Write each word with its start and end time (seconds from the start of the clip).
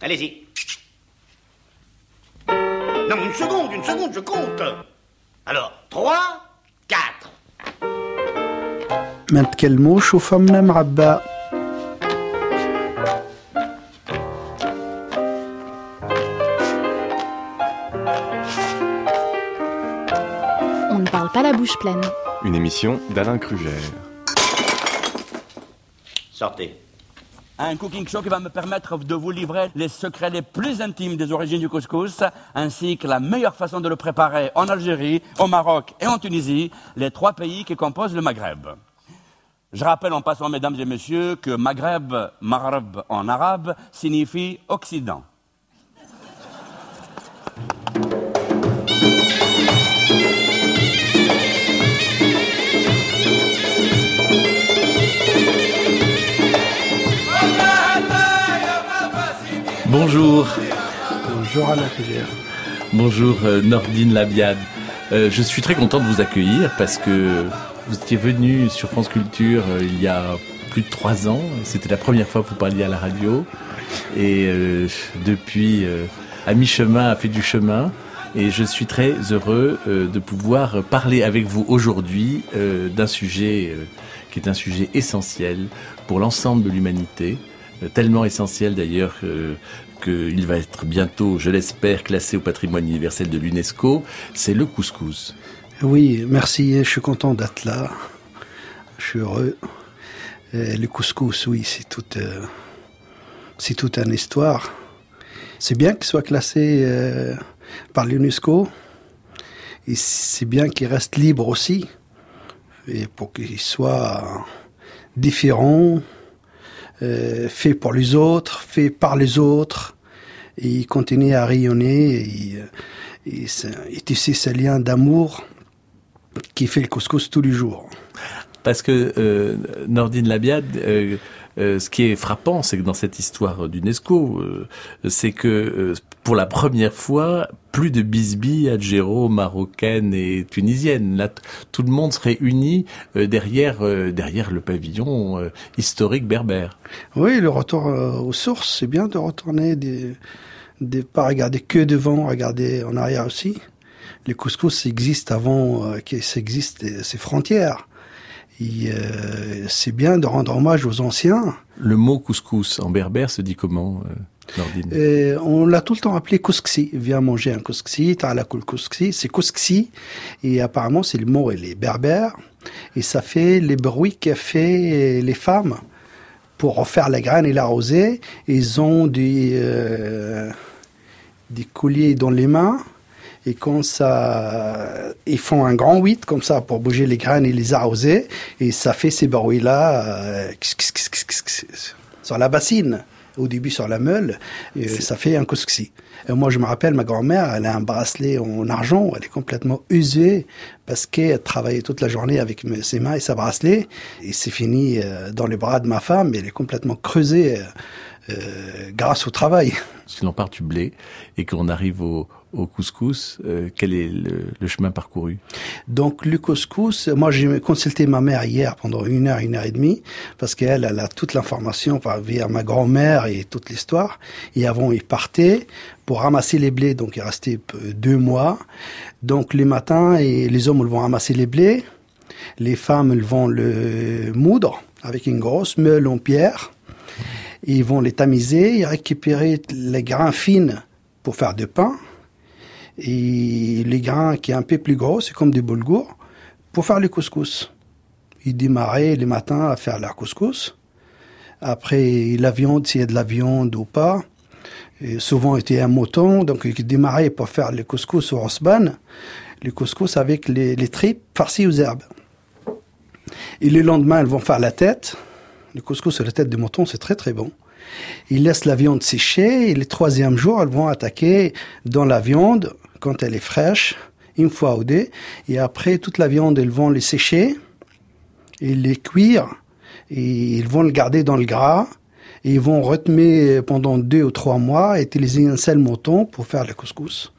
Allez-y. 0.00 0.46
Non, 3.10 3.16
une 3.24 3.34
seconde, 3.34 3.72
une 3.72 3.84
seconde, 3.84 4.12
je 4.12 4.20
compte. 4.20 4.62
Alors, 5.46 5.72
3, 5.90 6.16
4. 6.88 7.30
ما 9.32 9.42
نتكلموش 9.42 10.14
وفمنا 10.14 10.60
معبى 10.60 11.18
On 20.92 20.98
ne 21.00 21.10
parle 21.10 21.30
pas 21.32 21.42
la 21.42 21.52
bouche 21.52 21.76
pleine. 21.78 22.00
Une 22.44 22.54
émission 22.54 23.00
d'Alain 23.10 23.38
Kruger. 23.38 23.80
Sortez. 26.32 26.76
Un 27.63 27.77
cooking 27.77 28.07
show 28.07 28.23
qui 28.23 28.29
va 28.29 28.39
me 28.39 28.49
permettre 28.49 28.97
de 28.97 29.13
vous 29.13 29.29
livrer 29.29 29.69
les 29.75 29.87
secrets 29.87 30.31
les 30.31 30.41
plus 30.41 30.81
intimes 30.81 31.15
des 31.15 31.31
origines 31.31 31.59
du 31.59 31.69
couscous, 31.69 32.23
ainsi 32.55 32.97
que 32.97 33.05
la 33.05 33.19
meilleure 33.19 33.53
façon 33.53 33.79
de 33.79 33.87
le 33.87 33.95
préparer 33.95 34.49
en 34.55 34.67
Algérie, 34.67 35.21
au 35.37 35.45
Maroc 35.45 35.93
et 35.99 36.07
en 36.07 36.17
Tunisie, 36.17 36.71
les 36.95 37.11
trois 37.11 37.33
pays 37.33 37.63
qui 37.63 37.75
composent 37.75 38.15
le 38.15 38.21
Maghreb. 38.23 38.65
Je 39.73 39.85
rappelle 39.85 40.13
en 40.13 40.23
passant, 40.23 40.49
mesdames 40.49 40.75
et 40.79 40.85
messieurs, 40.85 41.35
que 41.35 41.51
Maghreb, 41.51 42.11
Maghreb 42.41 43.03
en 43.09 43.29
arabe, 43.29 43.75
signifie 43.91 44.59
Occident. 44.67 45.21
Bonjour, 59.91 60.47
Bonjour 61.35 61.69
à 61.69 61.75
la 61.75 61.81
rivière. 61.97 62.25
bonjour 62.93 63.37
euh, 63.43 63.61
Nordine 63.61 64.13
Labiade. 64.13 64.57
Euh, 65.11 65.29
je 65.29 65.41
suis 65.41 65.61
très 65.61 65.75
content 65.75 65.99
de 65.99 66.05
vous 66.05 66.21
accueillir 66.21 66.71
parce 66.77 66.97
que 66.97 67.45
vous 67.89 67.95
étiez 67.95 68.15
venu 68.15 68.69
sur 68.69 68.87
France 68.89 69.09
Culture 69.09 69.63
euh, 69.67 69.79
il 69.81 70.01
y 70.01 70.07
a 70.07 70.37
plus 70.69 70.83
de 70.83 70.89
trois 70.89 71.27
ans. 71.27 71.41
C'était 71.65 71.89
la 71.89 71.97
première 71.97 72.25
fois 72.25 72.41
que 72.41 72.47
vous 72.47 72.55
parliez 72.55 72.85
à 72.85 72.87
la 72.87 72.97
radio. 72.97 73.45
Et 74.15 74.45
euh, 74.47 74.87
depuis, 75.25 75.85
à 76.47 76.53
mi-chemin, 76.53 77.09
a 77.09 77.15
fait 77.17 77.27
du 77.27 77.41
chemin. 77.41 77.91
Et 78.33 78.49
je 78.49 78.63
suis 78.63 78.85
très 78.85 79.11
heureux 79.33 79.77
de 79.85 80.19
pouvoir 80.19 80.83
parler 80.83 81.21
avec 81.21 81.45
vous 81.45 81.65
aujourd'hui 81.67 82.43
d'un 82.53 83.07
sujet 83.07 83.75
qui 84.31 84.39
est 84.39 84.47
un 84.47 84.53
sujet 84.53 84.89
essentiel 84.93 85.67
pour 86.07 86.21
l'ensemble 86.21 86.63
de 86.63 86.69
l'humanité, 86.69 87.37
tellement 87.89 88.25
essentiel 88.25 88.75
d'ailleurs 88.75 89.15
euh, 89.23 89.55
qu'il 90.03 90.45
va 90.45 90.57
être 90.57 90.85
bientôt, 90.85 91.37
je 91.37 91.49
l'espère, 91.49 92.03
classé 92.03 92.37
au 92.37 92.39
patrimoine 92.39 92.87
universel 92.87 93.29
de 93.29 93.37
l'UNESCO, 93.37 94.03
c'est 94.33 94.53
le 94.53 94.65
couscous. 94.65 95.35
Oui, 95.81 96.25
merci, 96.27 96.77
je 96.77 96.89
suis 96.89 97.01
content 97.01 97.33
d'être 97.33 97.65
là. 97.65 97.91
Je 98.97 99.05
suis 99.05 99.19
heureux. 99.19 99.57
Euh, 100.53 100.75
le 100.75 100.87
couscous, 100.87 101.47
oui, 101.47 101.63
c'est 101.63 101.87
toute, 101.87 102.17
euh, 102.17 102.45
c'est 103.57 103.73
toute 103.73 103.97
une 103.97 104.13
histoire. 104.13 104.73
C'est 105.59 105.77
bien 105.77 105.93
qu'il 105.93 106.03
soit 106.03 106.21
classé 106.21 106.83
euh, 106.85 107.35
par 107.93 108.05
l'UNESCO. 108.05 108.67
Et 109.87 109.95
c'est 109.95 110.45
bien 110.45 110.69
qu'il 110.69 110.87
reste 110.87 111.15
libre 111.15 111.47
aussi. 111.47 111.87
Et 112.87 113.07
pour 113.07 113.33
qu'il 113.33 113.59
soit 113.59 114.45
différent, 115.15 116.01
euh, 117.01 117.49
fait 117.49 117.73
pour 117.73 117.93
les 117.93 118.15
autres, 118.15 118.61
fait 118.61 118.89
par 118.89 119.15
les 119.15 119.39
autres. 119.39 119.95
Et 120.57 120.67
il 120.67 120.87
continue 120.87 121.33
à 121.33 121.45
rayonner 121.45 122.15
et, 122.15 122.57
euh, 122.57 122.65
et, 123.25 123.43
et 123.43 124.15
ce 124.15 124.49
lien 124.49 124.79
d'amour 124.79 125.43
qui 126.55 126.67
fait 126.67 126.81
le 126.81 126.87
couscous 126.87 127.29
tous 127.29 127.41
les 127.41 127.51
jours. 127.51 127.89
Parce 128.63 128.81
que 128.81 129.13
euh, 129.17 129.57
Nordine 129.87 130.27
Labiade, 130.27 130.65
ce 131.57 131.89
qui 131.89 132.03
est 132.03 132.15
frappant, 132.15 132.61
c'est 132.61 132.77
que 132.77 132.83
dans 132.83 132.93
cette 132.93 133.17
histoire 133.17 133.67
d'UNESCO, 133.67 134.41
c'est 135.07 135.31
que 135.31 135.95
pour 136.23 136.35
la 136.35 136.45
première 136.45 136.93
fois, 136.93 137.47
plus 137.71 137.91
de 137.91 138.01
bisbilles 138.01 138.69
algéro, 138.69 139.29
marocaines 139.29 140.13
et 140.13 140.45
tunisiennes. 140.49 141.17
Là, 141.17 141.29
tout 141.71 141.83
le 141.83 141.91
monde 141.91 142.13
serait 142.13 142.37
uni 142.41 142.85
euh, 143.15 143.27
derrière 143.27 143.77
euh, 143.81 144.11
derrière 144.11 144.51
le 144.51 144.61
pavillon 144.61 145.39
euh, 145.39 145.49
historique 145.77 146.27
berbère. 146.27 146.77
Oui, 147.15 147.39
le 147.39 147.49
retour 147.49 147.87
euh, 147.87 148.19
aux 148.19 148.33
sources, 148.33 148.77
c'est 148.79 148.87
bien 148.87 149.07
de 149.07 149.17
retourner, 149.17 149.75
des, 149.75 150.15
des, 150.79 151.03
pas 151.03 151.27
regarder 151.27 151.59
que 151.59 151.79
devant, 151.79 152.27
regarder 152.27 152.83
en 152.83 152.97
arrière 152.97 153.25
aussi. 153.25 153.57
Le 154.27 154.33
couscous 154.35 154.85
existe 154.85 155.31
avant 155.31 155.85
euh, 155.85 155.99
que 155.99 156.21
ça 156.21 156.39
existe 156.39 156.83
euh, 156.83 157.01
ces 157.03 157.17
frontières. 157.17 157.87
Euh, 158.61 159.65
c'est 159.67 159.91
bien 159.91 160.17
de 160.17 160.27
rendre 160.27 160.55
hommage 160.55 160.85
aux 160.85 161.01
anciens. 161.01 161.55
Le 161.77 161.97
mot 161.97 162.19
couscous 162.19 162.79
en 162.79 162.89
berbère 162.89 163.29
se 163.29 163.41
dit 163.41 163.55
comment, 163.55 164.03
euh, 164.05 164.95
Et 164.95 165.35
on 165.37 165.65
l'a 165.65 165.81
tout 165.81 165.93
le 165.93 165.99
temps 165.99 166.15
appelé 166.15 166.39
cousksi. 166.39 166.89
Viens 166.93 167.21
manger 167.21 167.53
un 167.53 167.59
cousksi, 167.59 168.15
ta'ala 168.17 168.43
kul 168.43 168.63
cousksi. 168.63 169.13
C'est 169.13 169.29
cousksi. 169.29 169.89
Et 170.43 170.61
apparemment, 170.61 171.03
c'est 171.03 171.17
le 171.17 171.25
mot, 171.25 171.51
il 171.51 171.65
est 171.65 171.75
berbère. 171.75 172.35
Et 172.95 173.01
ça 173.01 173.21
fait 173.21 173.59
les 173.59 173.75
bruits 173.75 174.15
qu'a 174.15 174.35
fait 174.35 175.21
les 175.21 175.33
femmes 175.33 175.77
pour 176.61 176.75
refaire 176.75 177.09
la 177.09 177.21
graine 177.21 177.47
et 177.47 177.53
l'arroser. 177.53 178.21
Ils 178.47 178.79
ont 178.79 179.07
des, 179.07 179.53
euh, 179.53 180.51
des 181.49 181.65
colliers 181.65 182.13
dans 182.13 182.29
les 182.29 182.45
mains. 182.45 182.77
Et 183.45 183.53
quand 183.53 183.83
ça, 183.83 185.13
ils 185.25 185.39
font 185.39 185.65
un 185.65 185.73
grand 185.73 185.99
huit 185.99 186.25
comme 186.25 186.43
ça 186.43 186.61
pour 186.61 186.79
bouger 186.79 187.07
les 187.07 187.17
graines 187.17 187.45
et 187.45 187.51
les 187.51 187.73
arroser. 187.73 188.27
Et 188.59 188.71
ça 188.71 188.93
fait 188.93 189.09
ces 189.09 189.27
bruits-là 189.27 190.05
euh, 190.05 190.51
sur 192.23 192.37
la 192.37 192.49
bassine. 192.49 193.03
Au 193.37 193.47
début 193.47 193.69
sur 193.69 193.87
la 193.87 193.97
meule, 193.97 194.39
et 194.75 194.89
ça 194.89 195.15
fait 195.15 195.37
un 195.37 195.45
couscous. 195.45 195.89
Et 196.27 196.33
moi, 196.33 196.49
je 196.49 196.59
me 196.59 196.65
rappelle, 196.65 196.93
ma 196.93 197.05
grand-mère, 197.05 197.53
elle 197.55 197.65
a 197.65 197.73
un 197.73 197.79
bracelet 197.79 198.37
en 198.37 198.67
argent, 198.67 199.09
elle 199.15 199.23
est 199.23 199.29
complètement 199.29 199.83
usée 199.89 200.45
parce 200.85 201.05
qu'elle 201.05 201.41
travaillait 201.41 201.81
toute 201.81 202.01
la 202.01 202.09
journée 202.09 202.39
avec 202.39 202.65
ses 202.83 202.99
mains 202.99 203.13
et 203.13 203.21
sa 203.21 203.33
bracelet. 203.33 203.87
Et 204.21 204.33
c'est 204.33 204.51
fini 204.51 204.99
euh, 204.99 205.31
dans 205.31 205.47
les 205.47 205.55
bras 205.55 205.79
de 205.79 205.87
ma 205.87 206.01
femme, 206.01 206.33
elle 206.35 206.45
est 206.45 206.51
complètement 206.51 206.97
creusée 206.97 207.61
euh, 208.29 208.91
grâce 208.93 209.25
au 209.27 209.31
travail. 209.31 209.71
Si 210.05 210.25
l'on 210.25 210.33
part 210.33 210.49
du 210.49 210.61
blé 210.61 210.91
et 211.37 211.45
qu'on 211.45 211.69
arrive 211.69 212.01
au, 212.01 212.27
au 212.53 212.67
couscous, 212.67 213.39
euh, 213.45 213.69
quel 213.75 213.93
est 213.93 214.09
le, 214.09 214.67
chemin 214.67 214.91
parcouru? 214.91 215.37
Donc 215.87 216.25
le 216.25 216.37
couscous, 216.37 217.07
moi 217.07 217.31
j'ai 217.31 217.59
consulté 217.59 218.07
ma 218.07 218.21
mère 218.21 218.43
hier 218.43 218.75
pendant 218.75 219.05
une 219.05 219.27
heure, 219.27 219.39
une 219.39 219.55
heure 219.55 219.65
et 219.65 219.71
demie, 219.71 220.01
parce 220.37 220.55
qu'elle 220.55 220.83
elle 220.83 220.99
a 220.99 221.07
toute 221.07 221.33
l'information 221.33 221.99
par 221.99 222.19
via 222.21 222.47
ma 222.47 222.63
grand-mère 222.63 223.25
et 223.25 223.43
toute 223.43 223.69
l'histoire. 223.69 224.19
Et 224.55 224.67
avant 224.67 224.91
il 224.91 225.03
partait 225.03 225.67
pour 226.05 226.21
ramasser 226.21 226.57
les 226.57 226.71
blés, 226.71 226.93
donc 226.93 227.15
il 227.15 227.21
restait 227.21 227.57
peu- 227.57 227.93
deux 227.93 228.17
mois. 228.17 228.59
Donc 229.23 229.53
les 229.53 229.65
matins, 229.65 230.15
et 230.15 230.49
les 230.49 230.67
hommes 230.67 230.79
ils 230.79 230.87
vont 230.87 230.99
ramasser 230.99 231.33
les 231.33 231.45
blés, 231.45 231.83
les 232.59 232.75
femmes 232.75 233.17
vont 233.19 233.47
le 233.47 234.31
moudre 234.33 234.83
avec 235.03 235.25
une 235.27 235.39
grosse 235.39 235.77
meule 235.77 236.07
en 236.07 236.17
pierre. 236.17 236.71
Ils 237.63 237.83
vont 237.83 238.01
les 238.01 238.11
tamiser 238.11 238.79
et 238.79 238.85
récupérer 238.85 239.61
les 239.71 240.03
grains 240.03 240.31
fines 240.31 240.81
pour 241.23 241.35
faire 241.35 241.53
du 241.53 241.67
pain. 241.67 241.93
Et 243.03 243.83
les 243.83 243.99
grains 243.99 244.37
qui 244.37 244.51
est 244.51 244.55
un 244.55 244.61
peu 244.61 244.77
plus 244.77 244.95
gros, 244.95 245.21
c'est 245.21 245.33
comme 245.33 245.51
des 245.51 245.63
boulgours, 245.63 246.15
pour 246.71 246.85
faire 246.85 246.99
le 246.99 247.09
couscous. 247.09 247.73
Ils 248.45 248.55
démarraient 248.55 249.15
les 249.15 249.25
matins 249.25 249.69
à 249.69 249.75
faire 249.75 249.99
leur 249.99 250.15
couscous. 250.15 250.77
Après, 251.61 252.35
la 252.39 252.51
viande, 252.51 252.85
s'il 252.85 253.01
y 253.01 253.03
a 253.03 253.07
de 253.07 253.13
la 253.13 253.23
viande 253.23 253.75
ou 253.75 253.85
pas. 253.85 254.23
Et 254.99 255.19
souvent, 255.19 255.55
c'était 255.55 255.79
un 255.79 255.87
mouton, 255.87 256.43
donc 256.43 256.61
ils 256.65 256.85
démarraient 256.85 257.31
pour 257.31 257.49
faire 257.49 257.71
le 257.71 257.83
couscous 257.83 258.33
au 258.33 258.39
rosban. 258.39 258.93
Le 259.63 259.71
couscous 259.71 260.17
avec 260.17 260.47
les, 260.47 260.75
les 260.75 260.87
tripes 260.87 261.23
farcies 261.35 261.65
aux 261.65 261.71
herbes. 261.71 262.03
Et 263.61 263.71
le 263.71 263.81
lendemain, 263.81 264.21
ils 264.21 264.27
vont 264.27 264.39
faire 264.39 264.59
la 264.59 264.71
tête. 264.71 265.15
Le 265.73 265.81
couscous 265.81 266.13
sur 266.13 266.23
la 266.23 266.31
tête 266.31 266.49
de 266.49 266.57
mouton, 266.57 266.85
c'est 266.85 266.99
très 266.99 267.15
très 267.15 267.33
bon. 267.33 267.51
Ils 268.29 268.43
laissent 268.43 268.65
la 268.65 268.75
viande 268.75 269.01
sécher 269.01 269.71
et 269.71 269.73
le 269.73 269.85
troisième 269.85 270.37
jour, 270.37 270.61
elles 270.61 270.69
vont 270.69 270.87
attaquer 270.87 271.53
dans 271.85 272.05
la 272.05 272.19
viande 272.19 272.75
quand 273.01 273.23
elle 273.23 273.35
est 273.35 273.39
fraîche, 273.39 273.97
une 274.37 274.49
fois 274.49 274.77
ou 274.77 274.85
deux. 274.85 275.07
Et 275.49 275.59
après, 275.59 275.97
toute 275.97 276.17
la 276.17 276.29
viande, 276.29 276.57
ils 276.57 276.69
vont 276.69 276.89
les 276.89 277.01
sécher 277.01 277.57
et 278.61 278.73
les 278.73 278.95
cuire. 278.95 279.47
Et 280.09 280.57
ils 280.59 280.67
vont 280.67 280.83
le 280.83 280.91
garder 280.91 281.23
dans 281.25 281.35
le 281.35 281.45
gras. 281.45 281.87
Et 282.45 282.53
ils 282.53 282.59
vont 282.59 282.81
retenir 282.81 283.63
pendant 283.65 283.97
deux 283.97 284.23
ou 284.23 284.31
trois 284.31 284.57
mois 284.57 284.99
utiliser 285.01 285.47
un 285.47 285.57
seul 285.57 285.77
mouton 285.77 286.25
pour 286.25 286.47
faire 286.47 286.65
le 286.65 286.73
couscous. 286.73 287.33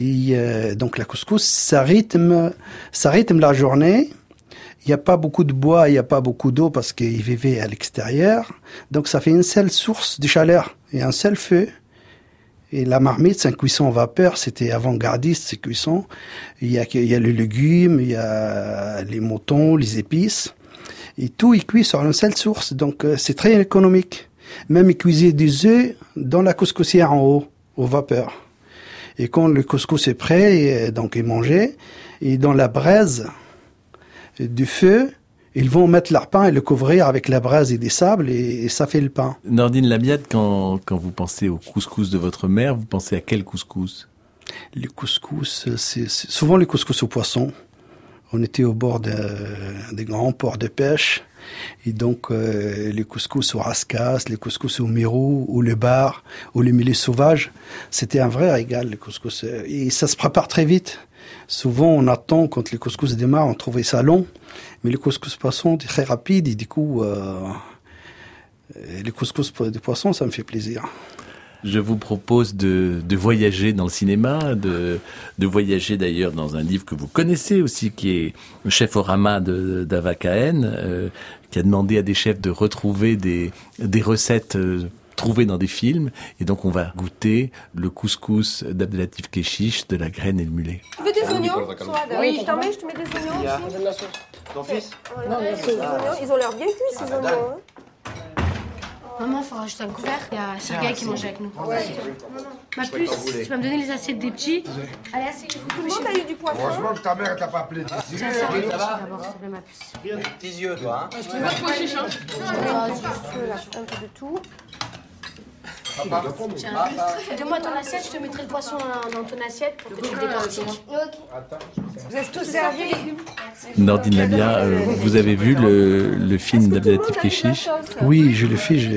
Et 0.00 0.30
euh, 0.32 0.74
donc 0.74 0.96
la 0.96 1.04
couscous, 1.04 1.42
ça 1.42 1.82
rythme, 1.82 2.52
ça 2.92 3.10
rythme 3.10 3.40
la 3.40 3.52
journée. 3.52 4.10
Il 4.84 4.88
n'y 4.88 4.94
a 4.94 4.98
pas 4.98 5.16
beaucoup 5.16 5.44
de 5.44 5.52
bois, 5.52 5.88
il 5.88 5.92
n'y 5.92 5.98
a 5.98 6.04
pas 6.04 6.20
beaucoup 6.20 6.50
d'eau 6.50 6.70
parce 6.70 6.92
qu'ils 6.92 7.20
vivaient 7.20 7.60
à 7.60 7.66
l'extérieur. 7.66 8.52
Donc 8.90 9.08
ça 9.08 9.20
fait 9.20 9.30
une 9.30 9.42
seule 9.42 9.70
source 9.70 10.20
de 10.20 10.26
chaleur 10.26 10.76
et 10.92 11.02
un 11.02 11.12
seul 11.12 11.36
feu. 11.36 11.68
Et 12.70 12.84
la 12.84 13.00
marmite, 13.00 13.40
c'est 13.40 13.48
un 13.48 13.52
cuisson 13.52 13.88
vapeur, 13.90 14.36
c'était 14.36 14.72
avant-gardiste 14.72 15.44
ces 15.44 15.56
cuissons. 15.56 16.04
Il 16.60 16.70
y, 16.70 16.78
a, 16.78 16.84
il 16.92 17.04
y 17.04 17.14
a 17.14 17.18
les 17.18 17.32
légumes, 17.32 17.98
il 18.00 18.10
y 18.10 18.14
a 18.14 19.02
les 19.04 19.20
moutons, 19.20 19.76
les 19.76 19.98
épices. 19.98 20.54
Et 21.16 21.30
tout 21.30 21.54
est 21.54 21.66
cuit 21.66 21.84
sur 21.84 22.04
une 22.04 22.12
seule 22.12 22.36
source, 22.36 22.74
donc 22.74 23.04
euh, 23.04 23.16
c'est 23.16 23.34
très 23.34 23.58
économique. 23.60 24.28
Même 24.68 24.94
cuisaient 24.94 25.32
des 25.32 25.66
œufs 25.66 25.94
dans 26.16 26.42
la 26.42 26.52
couscoussière 26.52 27.12
en 27.12 27.22
haut, 27.22 27.48
au 27.76 27.86
vapeur. 27.86 28.32
Et 29.18 29.28
quand 29.28 29.48
le 29.48 29.62
couscous 29.62 30.06
est 30.06 30.14
prêt, 30.14 30.92
donc 30.92 31.16
est 31.16 31.22
mangé, 31.22 31.76
et 32.20 32.38
dans 32.38 32.52
la 32.52 32.68
braise 32.68 33.26
du 34.38 34.64
feu, 34.66 35.12
ils 35.54 35.70
vont 35.70 35.86
mettre 35.86 36.12
leur 36.12 36.28
pain 36.28 36.44
et 36.44 36.52
le 36.52 36.60
couvrir 36.60 37.06
avec 37.06 37.28
la 37.28 37.40
braise 37.40 37.72
et 37.72 37.78
des 37.78 37.88
sables 37.88 38.28
et, 38.30 38.68
ça 38.68 38.86
fait 38.86 39.00
le 39.00 39.08
pain. 39.08 39.36
Nordine 39.44 39.86
Labiade, 39.86 40.22
quand, 40.30 40.80
quand 40.84 40.96
vous 40.96 41.10
pensez 41.10 41.48
au 41.48 41.58
couscous 41.58 42.10
de 42.10 42.18
votre 42.18 42.48
mère, 42.48 42.74
vous 42.74 42.84
pensez 42.84 43.16
à 43.16 43.20
quel 43.20 43.44
couscous? 43.44 44.08
Le 44.74 44.88
couscous, 44.88 45.68
c'est 45.76 46.08
souvent 46.08 46.56
le 46.56 46.66
couscous 46.66 47.02
au 47.02 47.06
poisson. 47.06 47.52
On 48.32 48.42
était 48.42 48.64
au 48.64 48.74
bord 48.74 49.00
des 49.00 50.04
grands 50.04 50.32
ports 50.32 50.58
de 50.58 50.68
pêche. 50.68 51.22
Et 51.86 51.92
donc, 51.92 52.30
euh, 52.30 52.92
les 52.92 53.04
couscous 53.04 53.54
au 53.54 53.58
rascasse, 53.58 54.28
les 54.28 54.36
couscous 54.36 54.80
au 54.80 54.86
mirou, 54.86 55.46
ou 55.48 55.62
le 55.62 55.74
bar, 55.74 56.22
ou 56.54 56.60
le 56.60 56.72
millet 56.72 56.92
sauvage, 56.92 57.52
c'était 57.90 58.20
un 58.20 58.28
vrai 58.28 58.52
régal, 58.52 58.90
le 58.90 58.96
couscous. 58.96 59.44
Et 59.44 59.88
ça 59.88 60.06
se 60.08 60.16
prépare 60.16 60.48
très 60.48 60.66
vite. 60.66 61.00
Souvent, 61.48 61.88
on 61.88 62.06
attend 62.08 62.46
quand 62.46 62.70
les 62.70 62.78
couscous 62.78 63.16
démarrent, 63.16 63.48
on 63.48 63.54
trouvait 63.54 63.82
ça 63.82 64.02
long. 64.02 64.26
Mais 64.84 64.90
le 64.90 64.98
couscous 64.98 65.36
poisson 65.36 65.76
est 65.78 65.86
très 65.86 66.04
rapide 66.04 66.46
et 66.46 66.54
du 66.54 66.66
coup, 66.66 67.02
euh, 67.02 67.48
les 69.02 69.10
couscous 69.10 69.52
de 69.52 69.78
poisson, 69.78 70.12
ça 70.12 70.26
me 70.26 70.30
fait 70.30 70.44
plaisir. 70.44 70.84
Je 71.64 71.80
vous 71.80 71.96
propose 71.96 72.54
de, 72.54 73.00
de 73.04 73.16
voyager 73.16 73.72
dans 73.72 73.84
le 73.84 73.90
cinéma, 73.90 74.54
de, 74.54 75.00
voyager 75.40 75.96
d'ailleurs 75.96 76.32
dans 76.32 76.54
un 76.54 76.62
livre 76.62 76.84
que 76.84 76.94
vous 76.94 77.08
connaissez 77.08 77.62
aussi, 77.62 77.90
qui 77.90 78.10
est 78.10 78.34
le 78.64 78.70
chef 78.70 78.94
au 78.94 79.02
Rama 79.02 79.40
d'Ava 79.40 80.12
euh, 80.24 81.08
qui 81.50 81.58
a 81.58 81.62
demandé 81.62 81.98
à 81.98 82.02
des 82.02 82.14
chefs 82.14 82.40
de 82.40 82.50
retrouver 82.50 83.16
des, 83.16 83.50
des 83.80 84.02
recettes 84.02 84.54
euh, 84.54 84.84
trouvées 85.18 85.44
dans 85.44 85.58
des 85.58 85.66
films. 85.66 86.10
Et 86.40 86.44
donc 86.44 86.64
on 86.64 86.70
va 86.70 86.92
goûter 86.96 87.52
le 87.74 87.90
couscous 87.90 88.64
d'Abdelatif 88.64 89.28
Keshish, 89.28 89.86
de 89.88 89.96
la 89.96 90.08
graine 90.08 90.40
et 90.40 90.44
le 90.44 90.50
mulet. 90.50 90.80
Tu 90.96 91.02
veux 91.02 91.12
des 91.12 91.22
oignons 91.22 91.68
Oui, 92.18 92.38
je 92.40 92.46
t'en 92.46 92.56
mets, 92.56 92.72
je 92.72 92.78
te 92.78 92.86
mets 92.86 92.94
des 92.94 93.00
oignons 93.00 93.88
aussi. 93.90 94.04
Ton 94.54 94.64
fils 94.64 94.90
Ils 96.22 96.32
ont 96.32 96.36
l'air 96.36 96.52
bien 96.54 96.66
cuits 96.66 96.96
ces 96.96 97.12
oignons. 97.12 97.28
Hein. 97.28 97.56
Maman, 99.20 99.40
il 99.40 99.44
faut 99.44 99.56
rajouter 99.56 99.82
un 99.82 99.88
couvert. 99.88 100.20
Il 100.30 100.36
y 100.36 100.38
a 100.38 100.60
Sergei 100.60 100.92
qui 100.92 101.04
mange 101.04 101.24
avec 101.24 101.40
nous. 101.40 101.50
Ouais. 101.66 101.84
Ma 102.76 102.86
puce, 102.86 103.24
tu 103.24 103.44
vas 103.48 103.56
me 103.56 103.62
donner 103.64 103.78
les 103.78 103.90
assiettes 103.90 104.20
des 104.20 104.30
petits. 104.30 104.62
Allez, 105.12 105.26
asseyez 105.26 105.48
Comment 105.74 105.94
t'as 106.04 106.16
eu 106.16 106.24
du 106.24 106.36
poisson 106.36 106.58
Franchement, 106.58 106.94
que 106.94 107.00
ta 107.00 107.14
mère 107.16 107.34
t'a 107.34 107.48
pas 107.48 107.58
appelé. 107.60 107.84
J'ai 108.14 108.24
un 108.24 108.32
sergei 108.32 108.68
d'abord, 108.68 109.24
s'il 109.24 109.32
te 109.32 109.38
plaît, 109.38 109.48
ma 109.48 109.60
puce. 109.60 109.92
Petits 110.38 110.60
yeux, 110.60 110.76
toi. 110.76 111.08
Hein. 111.12 111.16
Je 111.20 111.36
veux 111.36 111.66
pas 111.66 111.72
chiche, 111.72 111.94
hein 111.96 112.06
Un 113.76 113.82
peu 113.82 114.02
de 114.02 114.06
tout. 114.14 114.38
Donne-moi 116.06 117.60
ton 117.60 117.78
assiette, 117.78 118.02
je 118.06 118.16
te 118.16 118.22
mettrai 118.22 118.42
le 118.42 118.48
poisson 118.48 118.76
dans 119.12 119.24
ton 119.24 119.36
assiette 119.46 119.76
pour 119.76 119.96
que 119.96 120.06
tu 120.06 120.14
le 120.14 120.20
décortiques. 120.20 120.82
Vous 122.10 122.16
êtes 122.16 122.32
tous 122.32 122.44
servis 122.44 122.94
Nordine 123.76 124.16
Labia, 124.16 124.58
euh, 124.58 124.78
vous 124.98 125.16
avez 125.16 125.34
vu 125.34 125.54
le, 125.54 126.14
le 126.14 126.38
film 126.38 126.68
d'Abdelatif 126.68 127.18
Keshish 127.18 127.68
Oui, 128.02 128.34
je 128.34 128.46
l'ai 128.46 128.56
fait. 128.56 128.78
Je, 128.78 128.88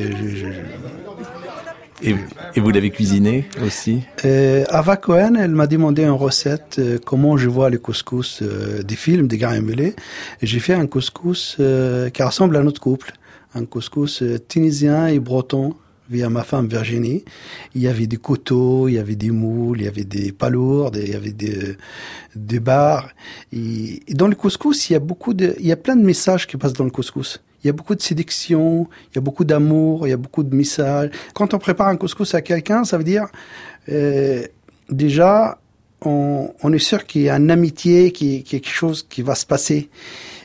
et, 2.03 2.15
et, 2.55 2.59
vous 2.59 2.71
l'avez 2.71 2.89
cuisiné 2.89 3.45
aussi? 3.63 4.01
Euh, 4.25 4.63
Ava 4.69 4.97
Cohen, 4.97 5.35
elle 5.35 5.51
m'a 5.51 5.67
demandé 5.67 6.03
une 6.03 6.09
recette, 6.09 6.77
euh, 6.79 6.97
comment 7.03 7.37
je 7.37 7.47
vois 7.47 7.69
les 7.69 7.77
couscous 7.77 8.41
euh, 8.41 8.81
des 8.81 8.95
films, 8.95 9.27
des 9.27 9.37
gars 9.37 9.55
émulés. 9.55 9.95
Et 10.41 10.47
j'ai 10.47 10.59
fait 10.59 10.73
un 10.73 10.87
couscous 10.87 11.57
euh, 11.59 12.09
qui 12.09 12.23
ressemble 12.23 12.57
à 12.57 12.63
notre 12.63 12.81
couple. 12.81 13.13
Un 13.53 13.65
couscous 13.65 14.23
tunisien 14.47 15.07
et 15.07 15.19
breton 15.19 15.75
via 16.11 16.29
ma 16.29 16.43
femme 16.43 16.67
Virginie. 16.67 17.23
Il 17.73 17.81
y 17.81 17.87
avait 17.87 18.07
des 18.07 18.17
couteaux, 18.17 18.87
il 18.87 18.95
y 18.95 18.99
avait 18.99 19.15
des 19.15 19.31
moules, 19.31 19.79
il 19.79 19.85
y 19.85 19.87
avait 19.87 20.03
des 20.03 20.31
palourdes, 20.31 20.99
il 21.01 21.09
y 21.09 21.15
avait 21.15 21.31
des, 21.31 21.77
des 22.35 22.59
bars. 22.59 23.09
Dans 23.51 24.27
le 24.27 24.35
couscous, 24.35 24.89
il 24.89 24.93
y 24.93 24.95
a 24.95 24.99
beaucoup 24.99 25.33
de, 25.33 25.55
il 25.59 25.65
y 25.65 25.71
a 25.71 25.77
plein 25.77 25.95
de 25.95 26.03
messages 26.03 26.45
qui 26.45 26.57
passent 26.57 26.73
dans 26.73 26.83
le 26.83 26.91
couscous. 26.91 27.41
Il 27.63 27.67
y 27.67 27.69
a 27.69 27.73
beaucoup 27.73 27.95
de 27.95 28.01
séduction, 28.01 28.87
il 29.11 29.15
y 29.15 29.17
a 29.19 29.21
beaucoup 29.21 29.45
d'amour, 29.45 30.07
il 30.07 30.09
y 30.09 30.13
a 30.13 30.17
beaucoup 30.17 30.43
de 30.43 30.55
messages. 30.55 31.11
Quand 31.33 31.53
on 31.53 31.59
prépare 31.59 31.87
un 31.87 31.95
couscous 31.95 32.33
à 32.33 32.41
quelqu'un, 32.41 32.83
ça 32.83 32.97
veut 32.97 33.03
dire 33.03 33.27
euh, 33.89 34.43
déjà 34.89 35.59
on, 36.03 36.53
on, 36.63 36.73
est 36.73 36.79
sûr 36.79 37.05
qu'il 37.05 37.21
y 37.21 37.29
a 37.29 37.35
une 37.35 37.51
amitié, 37.51 38.11
qu'il 38.11 38.33
y 38.33 38.39
a 38.39 38.41
quelque 38.41 38.69
chose 38.69 39.05
qui 39.07 39.21
va 39.21 39.35
se 39.35 39.45
passer. 39.45 39.89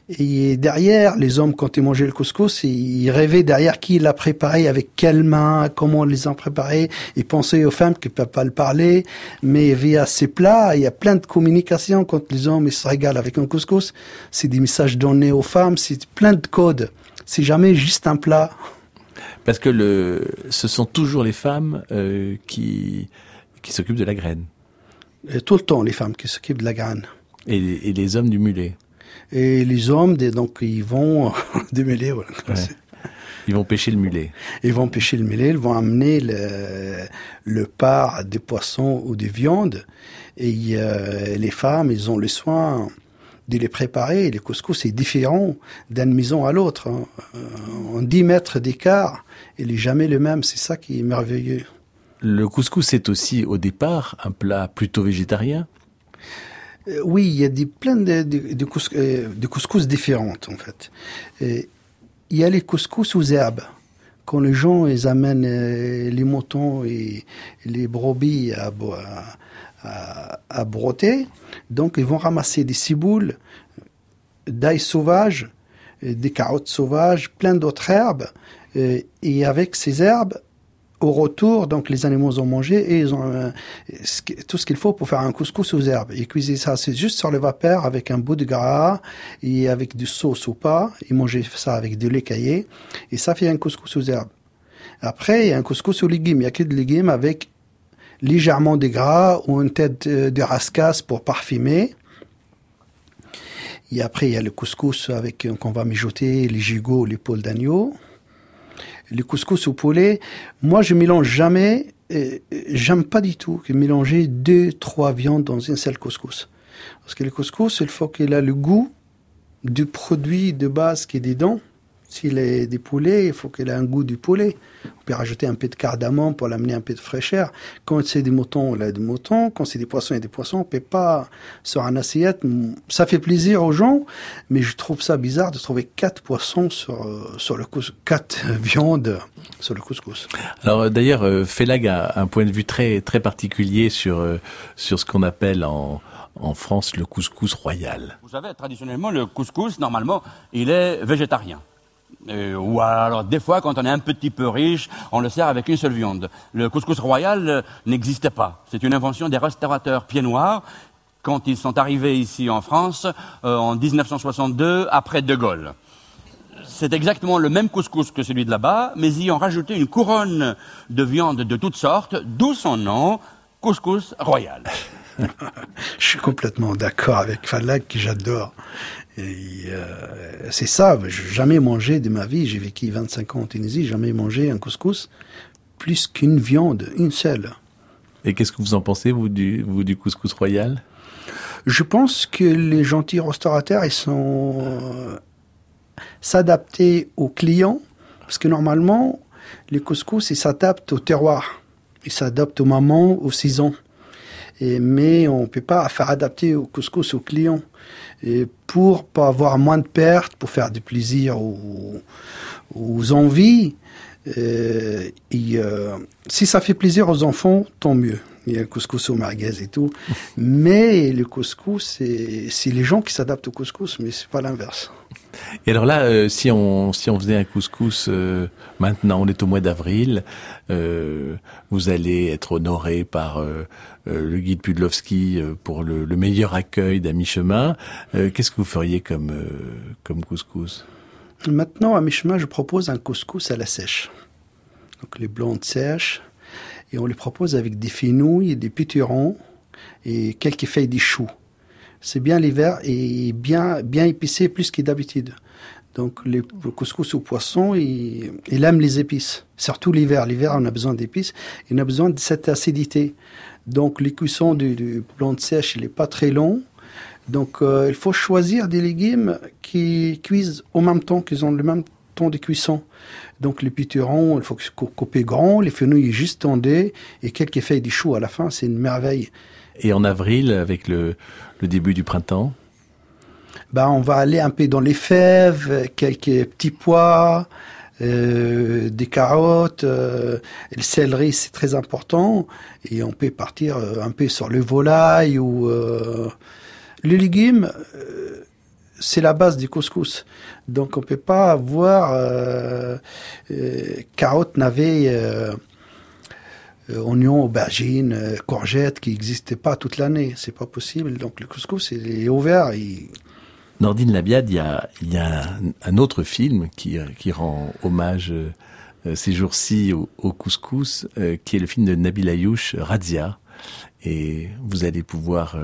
Et 0.08 0.56
derrière, 0.56 1.16
les 1.16 1.40
hommes, 1.40 1.54
quand 1.54 1.76
ils 1.76 1.82
mangeaient 1.82 2.06
le 2.06 2.12
couscous, 2.12 2.62
ils 2.62 3.10
rêvaient 3.10 3.42
derrière 3.42 3.80
qui 3.80 3.98
l'a 3.98 4.12
préparé, 4.12 4.68
avec 4.68 4.90
quelles 4.94 5.24
mains, 5.24 5.68
comment 5.68 6.04
ils 6.04 6.10
les 6.10 6.28
ont 6.28 6.34
préparés. 6.34 6.90
Ils 7.16 7.24
pensaient 7.24 7.64
aux 7.64 7.72
femmes 7.72 7.94
qui 7.94 8.06
ne 8.06 8.12
peuvent 8.12 8.28
pas 8.28 8.44
le 8.44 8.52
parler. 8.52 9.02
Mais 9.42 9.74
via 9.74 10.06
ces 10.06 10.28
plats, 10.28 10.76
il 10.76 10.82
y 10.82 10.86
a 10.86 10.92
plein 10.92 11.16
de 11.16 11.26
communications. 11.26 12.04
Quand 12.04 12.30
les 12.30 12.46
hommes 12.46 12.68
ils 12.68 12.72
se 12.72 12.86
régalent 12.86 13.18
avec 13.18 13.36
un 13.36 13.46
couscous, 13.46 13.92
c'est 14.30 14.46
des 14.46 14.60
messages 14.60 14.96
donnés 14.96 15.32
aux 15.32 15.42
femmes, 15.42 15.76
c'est 15.76 16.06
plein 16.06 16.34
de 16.34 16.46
codes. 16.46 16.92
C'est 17.24 17.42
jamais 17.42 17.74
juste 17.74 18.06
un 18.06 18.16
plat. 18.16 18.50
Parce 19.44 19.58
que 19.58 19.70
le, 19.70 20.28
ce 20.50 20.68
sont 20.68 20.84
toujours 20.84 21.24
les 21.24 21.32
femmes 21.32 21.82
euh, 21.90 22.36
qui, 22.46 23.08
qui 23.60 23.72
s'occupent 23.72 23.96
de 23.96 24.04
la 24.04 24.14
graine. 24.14 24.44
Et 25.28 25.40
tout 25.40 25.54
le 25.54 25.62
temps, 25.62 25.82
les 25.82 25.92
femmes 25.92 26.14
qui 26.14 26.28
s'occupent 26.28 26.60
de 26.60 26.64
la 26.64 26.74
graine. 26.74 27.02
Et, 27.48 27.88
et 27.88 27.92
les 27.92 28.14
hommes 28.14 28.30
du 28.30 28.38
mulet. 28.38 28.76
Et 29.32 29.64
les 29.64 29.90
hommes, 29.90 30.16
donc, 30.16 30.58
ils 30.60 30.84
vont 30.84 31.32
démêler. 31.72 32.12
Voilà. 32.12 32.60
Ils 33.48 33.54
vont 33.54 33.64
pêcher 33.64 33.90
le 33.90 33.98
mulet. 33.98 34.32
Ils 34.64 34.72
vont 34.72 34.88
pêcher 34.88 35.16
le 35.16 35.24
mulet, 35.24 35.50
ils 35.50 35.58
vont 35.58 35.74
amener 35.74 36.20
le, 36.20 37.06
le 37.44 37.66
part 37.66 38.24
des 38.24 38.40
poissons 38.40 39.02
ou 39.04 39.14
des 39.14 39.28
viandes. 39.28 39.86
Et 40.36 40.72
euh, 40.72 41.36
les 41.36 41.50
femmes, 41.50 41.92
ils 41.92 42.10
ont 42.10 42.18
le 42.18 42.28
soin 42.28 42.88
de 43.48 43.58
les 43.58 43.68
préparer. 43.68 44.30
Les 44.30 44.38
couscous, 44.38 44.80
c'est 44.80 44.90
différent 44.90 45.54
d'une 45.90 46.12
maison 46.12 46.44
à 46.44 46.52
l'autre. 46.52 46.88
Hein. 46.88 47.06
En 47.94 48.02
10 48.02 48.24
mètres 48.24 48.58
d'écart, 48.58 49.24
il 49.58 49.68
n'est 49.68 49.76
jamais 49.76 50.08
le 50.08 50.18
même. 50.18 50.42
C'est 50.42 50.58
ça 50.58 50.76
qui 50.76 50.98
est 50.98 51.04
merveilleux. 51.04 51.64
Le 52.20 52.48
couscous, 52.48 52.86
c'est 52.86 53.08
aussi, 53.08 53.44
au 53.44 53.58
départ, 53.58 54.16
un 54.24 54.32
plat 54.32 54.68
plutôt 54.68 55.02
végétarien 55.02 55.68
euh, 56.88 57.00
oui, 57.04 57.26
il 57.26 57.34
y 57.34 57.44
a 57.44 57.48
des, 57.48 57.66
plein 57.66 57.96
de, 57.96 58.24
euh, 58.94 59.28
couscous 59.48 59.88
différentes, 59.88 60.48
en 60.48 60.56
fait. 60.56 60.90
Et 61.40 61.68
il 62.30 62.38
y 62.38 62.44
a 62.44 62.50
les 62.50 62.60
couscous 62.60 63.14
aux 63.16 63.22
herbes. 63.22 63.62
Quand 64.24 64.40
les 64.40 64.54
gens 64.54 64.86
ils 64.86 65.06
amènent 65.06 65.44
euh, 65.46 66.10
les 66.10 66.24
moutons 66.24 66.84
et 66.84 67.24
les 67.64 67.86
brebis 67.86 68.52
à, 68.52 68.72
à, 69.82 70.40
à 70.48 70.64
broter, 70.64 71.28
donc 71.70 71.94
ils 71.96 72.04
vont 72.04 72.18
ramasser 72.18 72.64
des 72.64 72.74
ciboules, 72.74 73.36
d'ail 74.48 74.80
sauvage, 74.80 75.48
des 76.02 76.30
carottes 76.30 76.68
sauvages, 76.68 77.30
plein 77.30 77.54
d'autres 77.54 77.90
herbes. 77.90 78.26
Et 78.74 79.44
avec 79.46 79.74
ces 79.74 80.02
herbes, 80.02 80.38
au 81.00 81.12
retour, 81.12 81.66
donc 81.66 81.90
les 81.90 82.06
animaux 82.06 82.38
ont 82.38 82.46
mangé 82.46 82.76
et 82.76 83.00
ils 83.00 83.14
ont 83.14 83.30
euh, 83.30 83.50
tout 84.48 84.56
ce 84.56 84.64
qu'il 84.64 84.76
faut 84.76 84.92
pour 84.92 85.08
faire 85.08 85.20
un 85.20 85.32
couscous 85.32 85.74
aux 85.74 85.80
herbes. 85.80 86.12
Ils 86.14 86.26
cuisaient 86.26 86.56
ça, 86.56 86.76
c'est 86.76 86.94
juste 86.94 87.18
sur 87.18 87.30
le 87.30 87.38
vapeur 87.38 87.84
avec 87.84 88.10
un 88.10 88.18
bout 88.18 88.36
de 88.36 88.44
gras 88.44 89.00
et 89.42 89.68
avec 89.68 89.96
du 89.96 90.06
sauce 90.06 90.46
ou 90.46 90.54
pas. 90.54 90.92
Ils 91.08 91.16
mangeaient 91.16 91.44
ça 91.54 91.74
avec 91.74 91.98
du 91.98 92.08
lait 92.08 92.22
caillé 92.22 92.66
et 93.12 93.18
ça 93.18 93.34
fait 93.34 93.48
un 93.48 93.58
couscous 93.58 93.96
aux 93.96 94.02
herbes. 94.02 94.30
Après, 95.02 95.46
il 95.46 95.50
y 95.50 95.52
a 95.52 95.58
un 95.58 95.62
couscous 95.62 96.02
aux 96.02 96.08
légumes. 96.08 96.40
Il 96.40 96.44
y 96.44 96.46
a 96.46 96.50
que 96.50 96.62
des 96.62 96.74
légumes 96.74 97.10
avec 97.10 97.50
légèrement 98.22 98.78
de 98.78 98.86
gras 98.86 99.42
ou 99.46 99.60
une 99.60 99.70
tête 99.70 100.08
de 100.08 100.42
rascasse 100.42 101.02
pour 101.02 101.22
parfumer. 101.22 101.94
Et 103.92 104.00
après, 104.00 104.28
il 104.28 104.32
y 104.32 104.36
a 104.38 104.42
le 104.42 104.50
couscous 104.50 105.10
avec 105.10 105.46
qu'on 105.60 105.72
va 105.72 105.84
mijoter 105.84 106.48
les 106.48 106.58
gigots, 106.58 107.04
les 107.04 107.18
poules 107.18 107.42
d'agneau 107.42 107.92
les 109.10 109.22
couscous 109.22 109.68
au 109.68 109.72
poulet, 109.72 110.20
moi 110.62 110.82
je 110.82 110.94
mélange 110.94 111.28
jamais, 111.28 111.86
j'aime 112.68 113.04
pas 113.04 113.20
du 113.20 113.36
tout 113.36 113.60
que 113.64 113.72
mélanger 113.72 114.26
deux, 114.26 114.72
trois 114.72 115.12
viandes 115.12 115.44
dans 115.44 115.60
une 115.60 115.76
seule 115.76 115.98
couscous. 115.98 116.48
Parce 117.02 117.14
que 117.14 117.24
le 117.24 117.30
couscous, 117.30 117.80
il 117.80 117.88
faut 117.88 118.08
qu'il 118.08 118.32
ait 118.32 118.42
le 118.42 118.54
goût 118.54 118.92
du 119.64 119.86
produit 119.86 120.52
de 120.52 120.68
base 120.68 121.06
qui 121.06 121.16
est 121.16 121.20
dedans, 121.20 121.60
S'il 122.08 122.38
est 122.38 122.66
des 122.66 122.78
poulets, 122.78 123.26
il 123.26 123.32
faut 123.32 123.48
qu'il 123.48 123.68
ait 123.68 123.72
un 123.72 123.84
goût 123.84 124.04
du 124.04 124.16
poulet. 124.16 124.56
On 124.84 125.04
peut 125.04 125.14
rajouter 125.14 125.46
un 125.46 125.54
peu 125.54 125.68
de 125.68 125.74
cardamome 125.74 126.34
pour 126.34 126.48
l'amener 126.48 126.74
un 126.74 126.80
peu 126.80 126.94
de 126.94 127.00
fraîcheur. 127.00 127.52
Quand 127.84 128.04
c'est 128.04 128.22
des 128.22 128.30
moutons, 128.30 128.74
il 128.76 128.82
a 128.82 128.92
des 128.92 129.00
moutons. 129.00 129.50
Quand 129.50 129.64
c'est 129.64 129.78
des 129.78 129.86
poissons, 129.86 130.14
il 130.14 130.16
y 130.16 130.18
a 130.18 130.20
des 130.20 130.28
poissons. 130.28 130.58
On 130.58 130.64
peut 130.64 130.80
pas, 130.80 131.28
sur 131.62 131.82
un 131.82 131.96
assiette, 131.96 132.42
ça 132.88 133.06
fait 133.06 133.18
plaisir 133.18 133.62
aux 133.62 133.72
gens, 133.72 134.06
mais 134.50 134.62
je 134.62 134.76
trouve 134.76 135.02
ça 135.02 135.16
bizarre 135.16 135.50
de 135.50 135.58
trouver 135.58 135.84
quatre 135.84 136.22
poissons 136.22 136.70
sur, 136.70 137.06
euh, 137.06 137.34
sur 137.38 137.56
le 137.56 137.64
couscous, 137.64 137.96
quatre 138.04 138.46
viandes 138.60 139.18
sur 139.60 139.74
le 139.74 139.80
couscous. 139.80 140.28
Alors 140.62 140.82
euh, 140.82 140.90
d'ailleurs, 140.90 141.22
euh, 141.22 141.44
Félag 141.44 141.86
a 141.86 142.12
un 142.16 142.26
point 142.26 142.44
de 142.44 142.52
vue 142.52 142.64
très, 142.64 143.00
très 143.00 143.20
particulier 143.20 143.90
sur, 143.90 144.24
sur 144.76 144.98
ce 144.98 145.04
qu'on 145.04 145.22
appelle 145.22 145.64
en, 145.64 146.00
en 146.40 146.54
France 146.54 146.96
le 146.96 147.06
couscous 147.06 147.54
royal. 147.54 148.18
Vous 148.22 148.30
savez, 148.30 148.54
traditionnellement, 148.54 149.10
le 149.10 149.26
couscous, 149.26 149.78
normalement, 149.78 150.22
il 150.52 150.70
est 150.70 151.04
végétarien. 151.04 151.60
Euh, 152.28 152.54
ou 152.56 152.80
alors, 152.80 153.24
des 153.24 153.40
fois, 153.40 153.60
quand 153.60 153.78
on 153.78 153.84
est 153.84 153.90
un 153.90 153.98
petit 153.98 154.30
peu 154.30 154.48
riche, 154.48 154.88
on 155.12 155.20
le 155.20 155.28
sert 155.28 155.46
avec 155.46 155.68
une 155.68 155.76
seule 155.76 155.92
viande. 155.92 156.28
Le 156.52 156.68
couscous 156.68 156.98
royal 156.98 157.48
euh, 157.48 157.62
n'existait 157.86 158.30
pas. 158.30 158.64
C'est 158.70 158.82
une 158.82 158.94
invention 158.94 159.28
des 159.28 159.38
restaurateurs 159.38 160.06
pieds 160.06 160.22
noirs 160.22 160.62
quand 161.22 161.46
ils 161.46 161.56
sont 161.56 161.76
arrivés 161.78 162.18
ici 162.18 162.50
en 162.50 162.60
France 162.60 163.06
euh, 163.44 163.56
en 163.56 163.76
1962 163.76 164.88
après 164.90 165.22
De 165.22 165.34
Gaulle. 165.34 165.74
C'est 166.64 166.92
exactement 166.92 167.38
le 167.38 167.48
même 167.48 167.68
couscous 167.68 168.10
que 168.10 168.22
celui 168.22 168.44
de 168.44 168.50
là-bas, 168.50 168.92
mais 168.96 169.12
ils 169.12 169.30
ont 169.30 169.38
rajouté 169.38 169.76
une 169.76 169.86
couronne 169.86 170.56
de 170.90 171.02
viande 171.04 171.42
de 171.42 171.56
toutes 171.56 171.76
sortes, 171.76 172.16
d'où 172.24 172.54
son 172.54 172.76
nom, 172.76 173.20
couscous 173.60 174.14
royal. 174.18 174.62
Je 175.98 176.04
suis 176.04 176.18
complètement 176.18 176.74
d'accord 176.74 177.18
avec 177.18 177.46
Falak, 177.46 177.88
qui 177.88 177.98
j'adore. 177.98 178.52
Euh, 179.18 180.48
c'est 180.50 180.66
ça, 180.66 180.98
j'ai 181.06 181.34
jamais 181.34 181.58
mangé 181.58 182.00
de 182.00 182.08
ma 182.08 182.26
vie, 182.26 182.46
j'ai 182.46 182.58
vécu 182.58 182.90
25 182.90 183.36
ans 183.36 183.40
en 183.42 183.46
Tunisie, 183.46 183.86
jamais 183.86 184.12
mangé 184.12 184.50
un 184.50 184.58
couscous 184.58 185.08
plus 185.78 186.06
qu'une 186.06 186.38
viande, 186.38 186.90
une 186.96 187.10
seule. 187.10 187.52
Et 188.24 188.34
qu'est-ce 188.34 188.52
que 188.52 188.60
vous 188.60 188.74
en 188.74 188.80
pensez, 188.80 189.12
vous, 189.12 189.28
du, 189.28 189.62
vous, 189.62 189.84
du 189.84 189.96
couscous 189.96 190.32
royal? 190.32 190.82
Je 191.64 191.82
pense 191.82 192.26
que 192.26 192.44
les 192.44 192.84
gentils 192.84 193.20
restaurateurs, 193.20 193.84
ils 193.84 193.92
sont 193.92 194.58
euh, 194.60 195.18
s'adapter 196.20 197.10
aux 197.16 197.28
clients, 197.28 197.80
parce 198.20 198.38
que 198.38 198.48
normalement, 198.48 199.20
les 199.70 199.80
couscous, 199.80 200.30
ils 200.30 200.36
s'adaptent 200.36 200.92
au 200.92 200.98
terroir, 200.98 201.62
ils 202.04 202.12
s'adaptent 202.12 202.60
au 202.60 202.64
moment, 202.64 203.20
aux 203.22 203.30
saisons. 203.30 203.74
Mais 204.60 205.28
on 205.28 205.46
peut 205.46 205.60
pas 205.60 205.88
faire 205.88 206.10
adapter 206.10 206.54
au 206.54 206.66
couscous 206.66 207.14
aux 207.14 207.20
clients. 207.20 207.60
Et 208.22 208.46
pour 208.66 209.04
pas 209.04 209.28
avoir 209.28 209.58
moins 209.58 209.78
de 209.78 209.86
pertes, 209.86 210.36
pour 210.36 210.50
faire 210.50 210.70
du 210.70 210.80
plaisir 210.80 211.40
aux, 211.40 212.00
aux 212.74 213.12
envies, 213.12 213.74
euh, 214.38 215.10
euh, 215.34 215.96
si 216.26 216.46
ça 216.46 216.60
fait 216.60 216.74
plaisir 216.74 217.08
aux 217.08 217.22
enfants, 217.22 217.64
tant 217.78 217.94
mieux. 217.94 218.18
Il 218.46 218.54
y 218.54 218.58
a 218.58 218.62
un 218.62 218.66
couscous 218.66 219.10
au 219.10 219.14
merguez 219.14 219.62
et 219.62 219.68
tout. 219.68 219.90
mais 220.36 221.12
le 221.12 221.24
couscous, 221.24 221.84
c'est 221.84 222.72
les 222.72 222.84
gens 222.84 223.02
qui 223.02 223.12
s'adaptent 223.12 223.48
au 223.48 223.52
couscous, 223.52 223.98
mais 223.98 224.10
c'est 224.10 224.28
pas 224.28 224.40
l'inverse. 224.40 224.90
Et 225.66 225.70
alors 225.70 225.86
là, 225.86 226.02
euh, 226.02 226.28
si 226.28 226.50
on 226.50 226.92
si 226.92 227.10
on 227.10 227.18
faisait 227.18 227.36
un 227.36 227.44
couscous 227.44 228.06
euh, 228.08 228.48
maintenant, 228.78 229.20
on 229.20 229.26
est 229.26 229.42
au 229.42 229.46
mois 229.46 229.60
d'avril, 229.60 230.24
euh, 230.70 231.36
vous 231.70 231.88
allez 231.88 232.28
être 232.28 232.52
honoré 232.52 233.04
par 233.04 233.44
le 234.06 234.38
guide 234.38 234.62
Pudlowski 234.62 235.40
pour 235.64 235.82
le, 235.82 236.04
le 236.04 236.16
meilleur 236.16 236.54
accueil 236.54 237.00
d'à 237.00 237.12
mi-chemin. 237.12 237.76
Qu'est-ce 238.12 238.50
que 238.50 238.56
vous 238.56 238.64
feriez 238.64 239.00
comme 239.00 239.32
comme 240.04 240.24
couscous? 240.24 240.84
Maintenant, 241.48 241.94
à 241.96 242.00
mi-chemin, 242.00 242.38
je 242.38 242.46
propose 242.46 242.88
un 242.88 242.98
couscous 242.98 243.50
à 243.50 243.56
la 243.56 243.66
sèche. 243.66 244.10
Donc 245.02 245.18
les 245.18 245.28
blondes 245.28 245.64
sèches, 245.64 246.22
et 246.92 246.98
on 246.98 247.06
les 247.06 247.14
propose 247.14 247.56
avec 247.56 247.78
des 247.78 247.88
fenouilles, 247.88 248.56
des 248.56 248.70
piturons 248.70 249.36
et 250.04 250.34
quelques 250.34 250.66
feuilles 250.66 250.88
de 250.88 250.98
choux 250.98 251.28
c'est 252.00 252.20
bien 252.20 252.38
l'hiver 252.38 252.78
et 252.84 253.32
bien, 253.32 253.82
bien 253.82 254.06
épicé 254.06 254.48
plus 254.48 254.70
que 254.70 254.80
d'habitude. 254.80 255.34
Donc 255.94 256.20
le 256.24 256.42
couscous 256.42 257.14
au 257.14 257.20
poisson, 257.20 257.74
il, 257.74 258.64
aime 258.64 258.80
les 258.80 259.00
épices. 259.00 259.46
Surtout 259.56 259.92
l'hiver. 259.92 260.26
L'hiver, 260.26 260.52
on 260.54 260.64
a 260.66 260.70
besoin 260.70 260.94
d'épices. 260.94 261.32
On 261.70 261.78
a 261.78 261.84
besoin 261.84 262.10
de 262.10 262.18
cette 262.18 262.48
acidité. 262.48 263.14
Donc 263.66 264.00
les 264.00 264.12
cuissons 264.12 264.54
du, 264.54 264.76
du 264.76 265.02
sèche, 265.38 265.74
il 265.76 265.82
n'est 265.82 265.88
pas 265.88 266.06
très 266.06 266.30
long. 266.30 266.62
Donc 267.28 267.60
euh, 267.60 267.86
il 267.88 267.94
faut 267.94 268.12
choisir 268.12 268.68
des 268.68 268.80
légumes 268.80 269.38
qui 269.62 270.20
cuisent 270.22 270.62
au 270.74 270.80
même 270.80 271.02
temps, 271.02 271.22
qu'ils 271.22 271.44
ont 271.44 271.50
le 271.50 271.62
même 271.64 271.82
temps 272.14 272.30
de 272.30 272.38
cuisson. 272.38 272.82
Donc 273.40 273.62
les 273.62 273.70
piturons, 273.70 274.38
il 274.38 274.44
faut 274.44 274.56
couper 274.74 275.24
grand, 275.24 275.60
les 275.60 275.70
fenouilles 275.70 276.12
juste 276.12 276.42
tendées 276.42 276.94
et 277.22 277.30
quelques 277.30 277.60
feuilles 277.60 277.82
de 277.82 277.90
choux 277.90 278.14
à 278.14 278.20
la 278.20 278.28
fin, 278.28 278.50
c'est 278.50 278.66
une 278.66 278.78
merveille. 278.78 279.30
Et 279.80 279.92
en 279.92 280.04
avril, 280.04 280.52
avec 280.52 280.88
le, 280.88 281.16
le 281.60 281.68
début 281.68 281.92
du 281.92 282.02
printemps? 282.02 282.52
Ben, 283.72 283.88
On 283.88 284.00
va 284.00 284.14
aller 284.16 284.40
un 284.40 284.50
peu 284.50 284.68
dans 284.68 284.80
les 284.80 284.94
fèves, 284.94 285.90
quelques 285.96 286.46
petits 286.46 286.70
pois, 286.70 287.48
euh, 288.00 288.90
des 288.90 289.06
carottes, 289.06 289.84
euh, 289.84 290.38
le 290.74 290.82
céleri 290.82 291.32
c'est 291.32 291.50
très 291.50 291.74
important 291.74 292.46
et 292.90 293.02
on 293.02 293.12
peut 293.12 293.30
partir 293.30 293.78
euh, 293.78 294.02
un 294.02 294.10
peu 294.10 294.28
sur 294.28 294.48
le 294.48 294.60
volaille 294.60 295.38
ou 295.38 295.68
euh, 295.68 296.28
les 297.02 297.16
légumes 297.16 297.70
c'est 298.98 299.20
la 299.20 299.32
base 299.32 299.56
du 299.56 299.68
couscous 299.68 300.24
donc 300.68 300.96
on 300.96 301.00
peut 301.00 301.16
pas 301.16 301.52
avoir 301.52 302.12
carottes 304.16 304.56
navets 304.56 305.54
euh, 306.90 307.00
oignons, 307.00 307.42
aubergines, 307.42 308.12
euh, 308.12 308.36
courgettes 308.46 309.00
qui 309.00 309.10
n'existaient 309.10 309.56
pas 309.56 309.74
toute 309.74 309.96
l'année. 309.98 310.34
C'est 310.36 310.54
pas 310.54 310.66
possible. 310.66 311.18
Donc 311.18 311.40
le 311.40 311.46
couscous 311.46 311.90
est 311.92 312.28
ouvert. 312.28 312.70
Et... 312.70 313.10
Nordine 313.80 314.12
Labiade, 314.12 314.48
il 314.50 314.56
y 314.56 314.58
a, 314.60 314.88
il 315.02 315.12
y 315.12 315.18
a 315.18 315.58
un, 315.82 315.96
autre 315.96 316.22
film 316.22 316.68
qui, 316.76 316.98
rend 317.32 317.72
hommage 317.82 318.32
euh, 318.32 319.14
ces 319.14 319.32
jours-ci 319.32 319.92
au, 319.92 320.32
couscous, 320.32 321.08
qui 321.44 321.56
est 321.56 321.58
le 321.60 321.66
film 321.66 321.86
de 321.86 321.94
Nabil 321.94 322.28
Ayouch, 322.28 322.76
Radia. 322.78 323.38
Et 324.04 324.48
vous 324.62 324.84
allez 324.84 325.02
pouvoir 325.02 325.56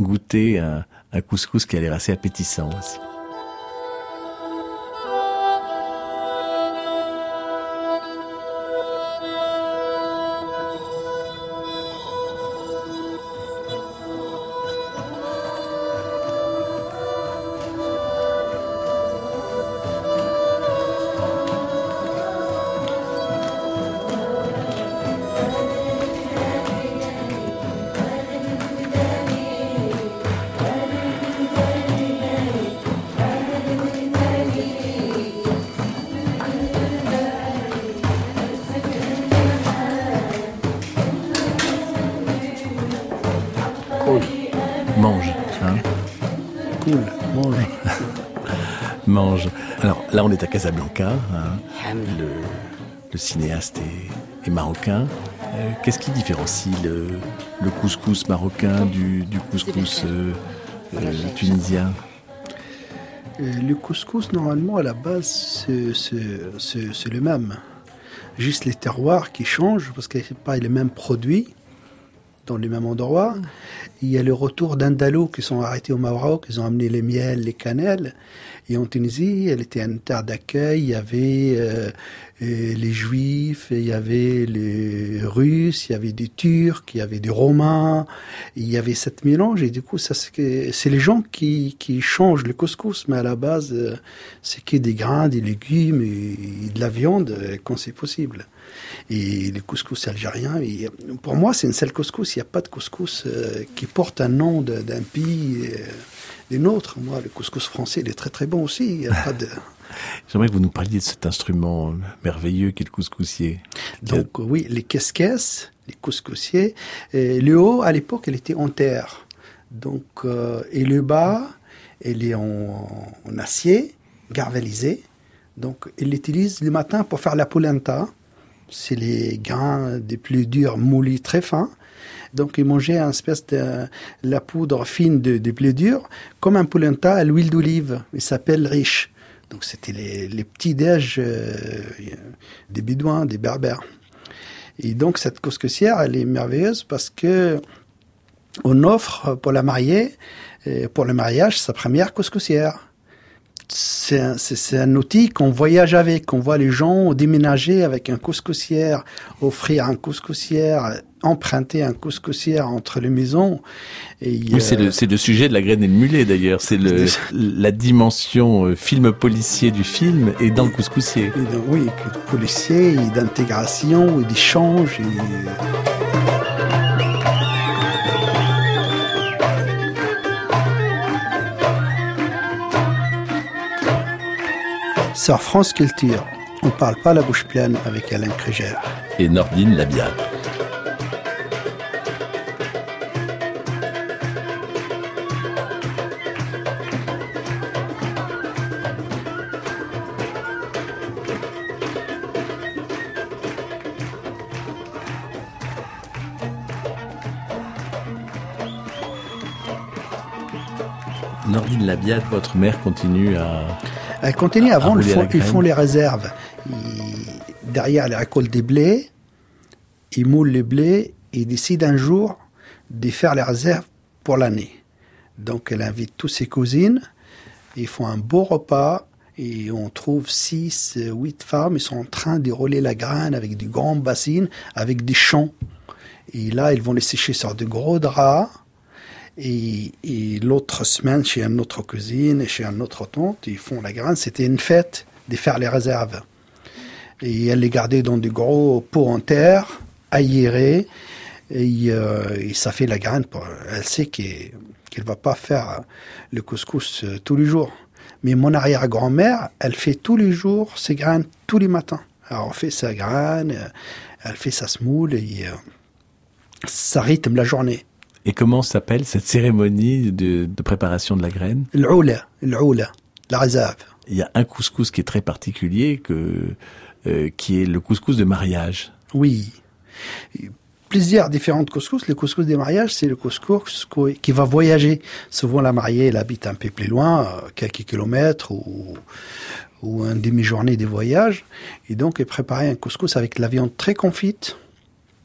goûter 0.00 0.58
un, 0.58 0.84
un 1.14 1.20
couscous 1.20 1.64
qui 1.64 1.76
a 1.76 1.80
l'air 1.80 1.92
assez 1.92 2.12
appétissant 2.12 2.68
aussi. 2.76 2.98
Là, 50.12 50.24
on 50.24 50.30
est 50.30 50.42
à 50.42 50.46
Casablanca. 50.46 51.12
Hein. 51.32 51.58
Le, 52.18 53.18
cinéaste 53.18 53.80
est, 54.44 54.50
marocain. 54.50 55.06
Euh, 55.54 55.70
qu'est-ce 55.82 55.98
qui 55.98 56.10
différencie 56.10 56.74
le, 56.82 57.20
couscous 57.80 58.28
marocain 58.28 58.86
du, 58.86 59.24
couscous 59.50 60.04
euh, 60.04 60.32
euh, 60.96 61.12
tunisien? 61.36 61.92
Le 63.38 63.74
couscous, 63.74 64.32
normalement, 64.32 64.76
à 64.76 64.82
la 64.82 64.94
base, 64.94 65.66
c'est 65.66 67.12
le 67.12 67.20
même. 67.20 67.56
Juste 68.38 68.64
les 68.64 68.74
terroirs 68.74 69.32
qui 69.32 69.44
changent, 69.44 69.92
parce 69.94 70.08
que 70.08 70.20
ce 70.20 70.34
pas 70.34 70.56
les 70.56 70.68
mêmes 70.68 70.90
produits 70.90 71.54
dans 72.46 72.56
les 72.56 72.68
mêmes 72.68 72.86
endroits. 72.86 73.34
Il 74.02 74.10
y 74.10 74.18
a 74.18 74.22
le 74.22 74.32
retour 74.32 74.76
d'Indalo 74.76 75.26
qui 75.26 75.42
sont 75.42 75.60
arrêtés 75.60 75.92
au 75.92 75.98
Maroc, 75.98 76.46
ils 76.48 76.60
ont 76.60 76.66
amené 76.66 76.88
les 76.88 77.02
miels, 77.02 77.40
les 77.40 77.52
cannelles. 77.52 78.14
Et 78.68 78.76
en 78.76 78.86
Tunisie, 78.86 79.48
elle 79.48 79.60
était 79.60 79.84
une 79.84 79.98
terre 79.98 80.24
d'accueil. 80.24 80.82
Il 80.82 80.88
y 80.88 80.94
avait 80.94 81.56
euh, 81.58 81.90
euh, 82.42 82.74
les 82.74 82.92
Juifs, 82.92 83.68
il 83.70 83.84
y 83.84 83.92
avait 83.92 84.44
les 84.46 85.20
Russes, 85.22 85.88
il 85.88 85.92
y 85.92 85.94
avait 85.94 86.12
des 86.12 86.28
Turcs, 86.28 86.84
il 86.92 86.98
y 86.98 87.00
avait 87.00 87.20
des 87.20 87.30
Romains. 87.30 88.06
Il 88.56 88.68
y 88.68 88.76
avait 88.76 88.94
cette 88.94 89.24
mélange. 89.24 89.62
Et 89.62 89.70
du 89.70 89.82
coup, 89.82 89.98
c'est 89.98 90.86
les 90.86 90.98
gens 90.98 91.22
qui, 91.30 91.76
qui 91.78 92.00
changent 92.00 92.44
le 92.44 92.52
couscous, 92.52 93.06
mais 93.06 93.18
à 93.18 93.22
la 93.22 93.36
base, 93.36 93.72
euh, 93.72 93.96
c'est 94.42 94.64
que 94.64 94.76
des 94.76 94.94
grains, 94.94 95.28
des 95.28 95.40
légumes 95.40 96.02
et, 96.02 96.70
de 96.70 96.80
la 96.80 96.88
viande 96.88 97.30
euh, 97.30 97.56
quand 97.62 97.76
c'est 97.76 97.92
possible. 97.92 98.46
Et 99.10 99.52
le 99.52 99.60
couscous 99.60 100.08
algérien, 100.08 100.56
et 100.60 100.88
pour 101.22 101.36
moi, 101.36 101.54
c'est 101.54 101.68
une 101.68 101.72
seule 101.72 101.92
couscous. 101.92 102.34
Il 102.34 102.38
n'y 102.40 102.42
a 102.42 102.46
pas 102.46 102.62
de 102.62 102.68
couscous 102.68 103.26
qui 103.76 103.86
porte 103.86 104.20
un 104.20 104.28
nom 104.28 104.62
d'un 104.62 105.02
pays 105.02 105.70
d'une 106.50 106.66
autre. 106.66 106.98
Moi, 106.98 107.20
le 107.22 107.28
couscous 107.28 107.66
français, 107.66 108.00
il 108.00 108.08
est 108.08 108.14
très 108.14 108.30
très 108.30 108.46
bon 108.46 108.64
aussi. 108.64 108.86
Il 108.86 108.98
n'y 109.00 109.06
a 109.06 109.14
pas 109.14 109.32
de... 109.32 109.46
J'aimerais 110.28 110.48
que 110.48 110.52
vous 110.52 110.60
nous 110.60 110.70
parliez 110.70 110.98
de 110.98 111.02
cet 111.02 111.26
instrument 111.26 111.94
merveilleux 112.24 112.70
qu'est 112.70 112.84
le 112.84 112.90
couscoussier. 112.90 113.60
Donc 114.02 114.38
oui, 114.38 114.66
les 114.68 114.82
caisses 114.82 115.70
les 115.86 115.94
couscoussiers. 116.00 116.74
le 117.12 117.54
haut, 117.54 117.82
à 117.82 117.92
l'époque, 117.92 118.28
elle 118.28 118.36
était 118.36 118.54
en 118.54 118.68
terre. 118.68 119.26
Donc, 119.70 120.04
euh, 120.24 120.62
et 120.70 120.84
le 120.84 121.02
bas, 121.02 121.48
elle 122.02 122.24
est 122.24 122.34
en, 122.34 122.88
acier, 123.38 123.94
garvelisé. 124.30 125.02
Donc, 125.56 125.90
il 125.98 126.10
l'utilise 126.10 126.60
le 126.60 126.70
matin 126.70 127.04
pour 127.04 127.20
faire 127.20 127.36
la 127.36 127.46
polenta. 127.46 128.08
C'est 128.70 128.94
les 128.94 129.38
grains 129.38 129.98
des 129.98 130.16
plus 130.16 130.46
durs 130.46 130.78
moulis 130.78 131.20
très 131.20 131.42
fins. 131.42 131.70
Donc, 132.32 132.58
il 132.58 132.64
mangeait 132.64 132.98
une 132.98 133.10
espèce 133.10 133.46
de 133.46 133.86
la 134.22 134.40
poudre 134.40 134.84
fine 134.84 135.20
des 135.20 135.38
de 135.38 135.50
plus 135.52 135.74
durs, 135.74 136.08
comme 136.40 136.56
un 136.56 136.64
polenta 136.64 137.14
à 137.14 137.24
l'huile 137.24 137.50
d'olive. 137.50 138.02
Il 138.12 138.20
s'appelle 138.20 138.66
riche. 138.66 139.12
Donc 139.54 139.62
c'était 139.62 139.92
les, 139.92 140.42
petits 140.42 140.74
déj 140.74 141.20
euh, 141.20 141.54
des 142.70 142.82
Bédouins, 142.82 143.24
des 143.24 143.38
Berbères. 143.38 143.78
Et 144.80 144.94
donc 144.94 145.16
cette 145.16 145.38
couscoussière, 145.38 146.00
elle 146.00 146.16
est 146.16 146.24
merveilleuse 146.24 146.82
parce 146.82 147.08
que 147.08 147.62
on 148.64 148.82
offre 148.82 149.36
pour 149.36 149.52
la 149.52 149.62
mariée, 149.62 150.16
pour 150.92 151.04
le 151.04 151.14
mariage, 151.14 151.60
sa 151.60 151.72
première 151.72 152.14
couscoussière 152.14 152.92
c'est 153.68 154.20
un, 154.20 154.36
un, 154.74 154.96
outil 154.96 155.28
qu'on 155.28 155.50
voyage 155.50 155.94
avec, 155.94 156.26
qu'on 156.26 156.40
voit 156.40 156.58
les 156.58 156.70
gens 156.70 157.14
déménager 157.14 157.82
avec 157.82 158.10
un 158.10 158.16
couscoussière, 158.16 159.04
offrir 159.40 159.86
un 159.86 159.96
couscoussière, 159.96 161.00
emprunter 161.22 161.82
un 161.82 161.92
couscoussière 161.92 162.68
entre 162.68 163.00
les 163.00 163.08
maisons. 163.08 163.60
Et, 164.20 164.38
oui, 164.52 164.60
c'est 164.60 164.76
le, 164.76 164.90
le, 165.06 165.16
sujet 165.16 165.48
de 165.48 165.54
la 165.54 165.62
graine 165.62 165.82
et 165.82 165.88
le 165.88 165.92
mulet 165.92 166.24
d'ailleurs. 166.24 166.60
C'est 166.60 166.78
la 167.32 167.70
dimension 167.70 168.66
euh, 168.66 168.76
film 168.76 169.12
policier 169.12 169.70
du 169.70 169.84
film 169.84 170.32
et 170.40 170.50
dans 170.50 170.64
le 170.64 170.70
couscoussier. 170.70 171.32
oui, 171.68 171.86
policier, 172.30 172.96
d'intégration, 173.14 174.20
et 174.20 174.24
Sur 185.24 185.40
France 185.40 185.72
Culture, 185.72 186.22
on 186.62 186.68
parle 186.68 186.96
pas 186.96 187.14
la 187.14 187.22
bouche 187.22 187.44
pleine 187.44 187.78
avec 187.86 188.12
Alain 188.12 188.28
Krugère. 188.28 188.82
Et 189.18 189.26
Nordine 189.26 189.74
Labiade. 189.74 190.12
Nordine 211.48 211.86
Labiade, 211.86 212.24
votre 212.30 212.58
mère 212.58 212.78
continue 212.82 213.38
à 213.38 213.62
elle 214.24 214.34
continue. 214.34 214.72
Avant, 214.72 214.98
ils 214.98 215.42
font, 215.42 215.60
les 215.60 215.72
réserves. 215.72 216.30
derrière 217.62 218.08
les 218.08 218.16
récoltes 218.16 218.50
des 218.50 218.62
blés, 218.62 219.10
ils 220.16 220.26
moulent 220.26 220.50
les 220.50 220.62
blés 220.62 221.14
et 221.32 221.44
décident 221.44 221.88
un 221.88 221.96
jour 221.96 222.38
de 222.90 223.10
faire 223.10 223.34
les 223.34 223.42
réserves 223.42 223.84
pour 224.22 224.36
l'année. 224.36 224.82
Donc, 225.38 225.72
elle 225.72 225.82
invite 225.82 226.14
toutes 226.16 226.30
ses 226.30 226.46
cousines. 226.46 227.00
Ils 227.76 227.88
font 227.88 228.06
un 228.06 228.16
beau 228.16 228.44
repas 228.44 229.06
et 229.36 229.70
on 229.70 229.90
trouve 229.90 230.30
six, 230.30 230.96
huit 230.96 231.42
femmes. 231.42 231.76
Ils 231.76 231.80
sont 231.80 231.98
en 231.98 232.04
train 232.04 232.38
de 232.38 232.52
rouler 232.52 232.80
la 232.80 232.94
graine 232.94 233.34
avec 233.34 233.56
des 233.56 233.66
grandes 233.66 234.02
bassines, 234.02 234.48
avec 234.74 235.04
des 235.04 235.14
champs. 235.14 235.50
Et 236.32 236.50
là, 236.50 236.72
ils 236.72 236.80
vont 236.80 236.92
les 236.92 237.00
sécher 237.00 237.32
sur 237.32 237.54
de 237.54 237.64
gros 237.64 237.98
draps. 237.98 238.50
Et, 239.36 239.92
l'autre 240.42 240.84
semaine, 240.84 241.24
chez 241.24 241.42
une 241.42 241.60
autre 241.60 241.82
cousine 241.82 242.40
et 242.40 242.46
chez 242.46 242.64
un 242.64 242.80
autre 242.80 243.06
tante, 243.06 243.46
ils 243.46 243.58
font 243.58 243.80
la 243.80 243.92
graine. 243.92 244.16
C'était 244.16 244.46
une 244.46 244.58
fête 244.58 245.06
de 245.28 245.36
faire 245.36 245.58
les 245.58 245.68
réserves. 245.68 246.20
Et 247.22 247.46
elle 247.46 247.60
les 247.60 247.70
gardait 247.70 248.02
dans 248.02 248.18
des 248.18 248.28
gros 248.28 248.80
pots 248.80 249.08
en 249.08 249.20
terre, 249.20 249.80
aérés. 250.10 250.86
Et, 251.50 251.90
euh, 251.90 252.52
ça 252.54 252.70
fait 252.70 252.86
la 252.86 252.98
graine. 252.98 253.24
Pour, 253.24 253.44
elle 253.70 253.84
sait 253.84 254.06
qu'elle 254.06 254.52
ne 254.98 255.04
va 255.04 255.16
pas 255.16 255.34
faire 255.34 255.82
le 256.32 256.42
couscous 256.42 257.02
euh, 257.04 257.18
tous 257.18 257.36
les 257.36 257.46
jours. 257.46 257.72
Mais 258.22 258.34
mon 258.34 258.54
arrière-grand-mère, 258.54 259.48
elle 259.58 259.74
fait 259.74 259.94
tous 259.94 260.16
les 260.16 260.32
jours 260.32 260.78
ses 260.78 260.94
graines 260.94 261.24
tous 261.46 261.58
les 261.58 261.68
matins. 261.68 262.00
Alors, 262.28 262.48
on 262.48 262.52
fait 262.52 262.70
sa 262.70 262.94
graine, 262.94 263.50
euh, 263.50 263.68
elle 264.22 264.36
fait 264.36 264.50
sa 264.50 264.68
semoule 264.68 265.14
et 265.14 265.44
ça 266.66 267.02
rythme 267.02 267.34
la 267.34 267.44
journée. 267.44 267.84
Et 268.26 268.32
comment 268.32 268.62
s'appelle 268.62 269.04
cette 269.04 269.26
cérémonie 269.26 270.10
de, 270.10 270.48
préparation 270.62 271.16
de 271.16 271.22
la 271.22 271.28
graine? 271.28 271.66
L'oula, 271.74 272.26
l'oula, 272.40 272.90
la 273.30 273.38
réserve. 273.38 273.76
Il 274.08 274.16
y 274.16 274.22
a 274.22 274.30
un 274.34 274.44
couscous 274.44 274.90
qui 274.90 275.00
est 275.00 275.04
très 275.04 275.20
particulier, 275.20 275.98
que, 275.98 276.54
euh, 277.06 277.30
qui 277.36 277.60
est 277.60 277.66
le 277.66 277.80
couscous 277.80 278.16
de 278.16 278.24
mariage. 278.24 278.92
Oui. 279.12 279.52
Plusieurs 280.88 281.28
différentes 281.28 281.68
couscous. 281.68 282.08
Le 282.08 282.14
couscous 282.14 282.46
des 282.46 282.56
mariages, 282.56 282.94
c'est 282.94 283.08
le 283.08 283.16
couscous 283.16 283.86
qui 284.22 284.32
va 284.32 284.44
voyager. 284.44 285.02
Souvent, 285.30 285.60
la 285.60 285.72
mariée, 285.72 286.06
elle 286.06 286.16
habite 286.16 286.46
un 286.46 286.54
peu 286.54 286.70
plus 286.70 286.86
loin, 286.86 287.26
euh, 287.26 287.48
quelques 287.54 287.84
kilomètres 287.84 288.52
ou, 288.52 288.94
ou 289.82 290.04
une 290.04 290.20
demi-journée 290.20 290.78
de 290.78 290.86
voyage. 290.86 291.44
Et 291.90 291.94
donc, 291.94 292.20
elle 292.20 292.26
préparait 292.26 292.70
un 292.70 292.74
couscous 292.74 293.16
avec 293.16 293.38
la 293.38 293.48
viande 293.48 293.76
très 293.76 293.94
confite, 293.94 294.56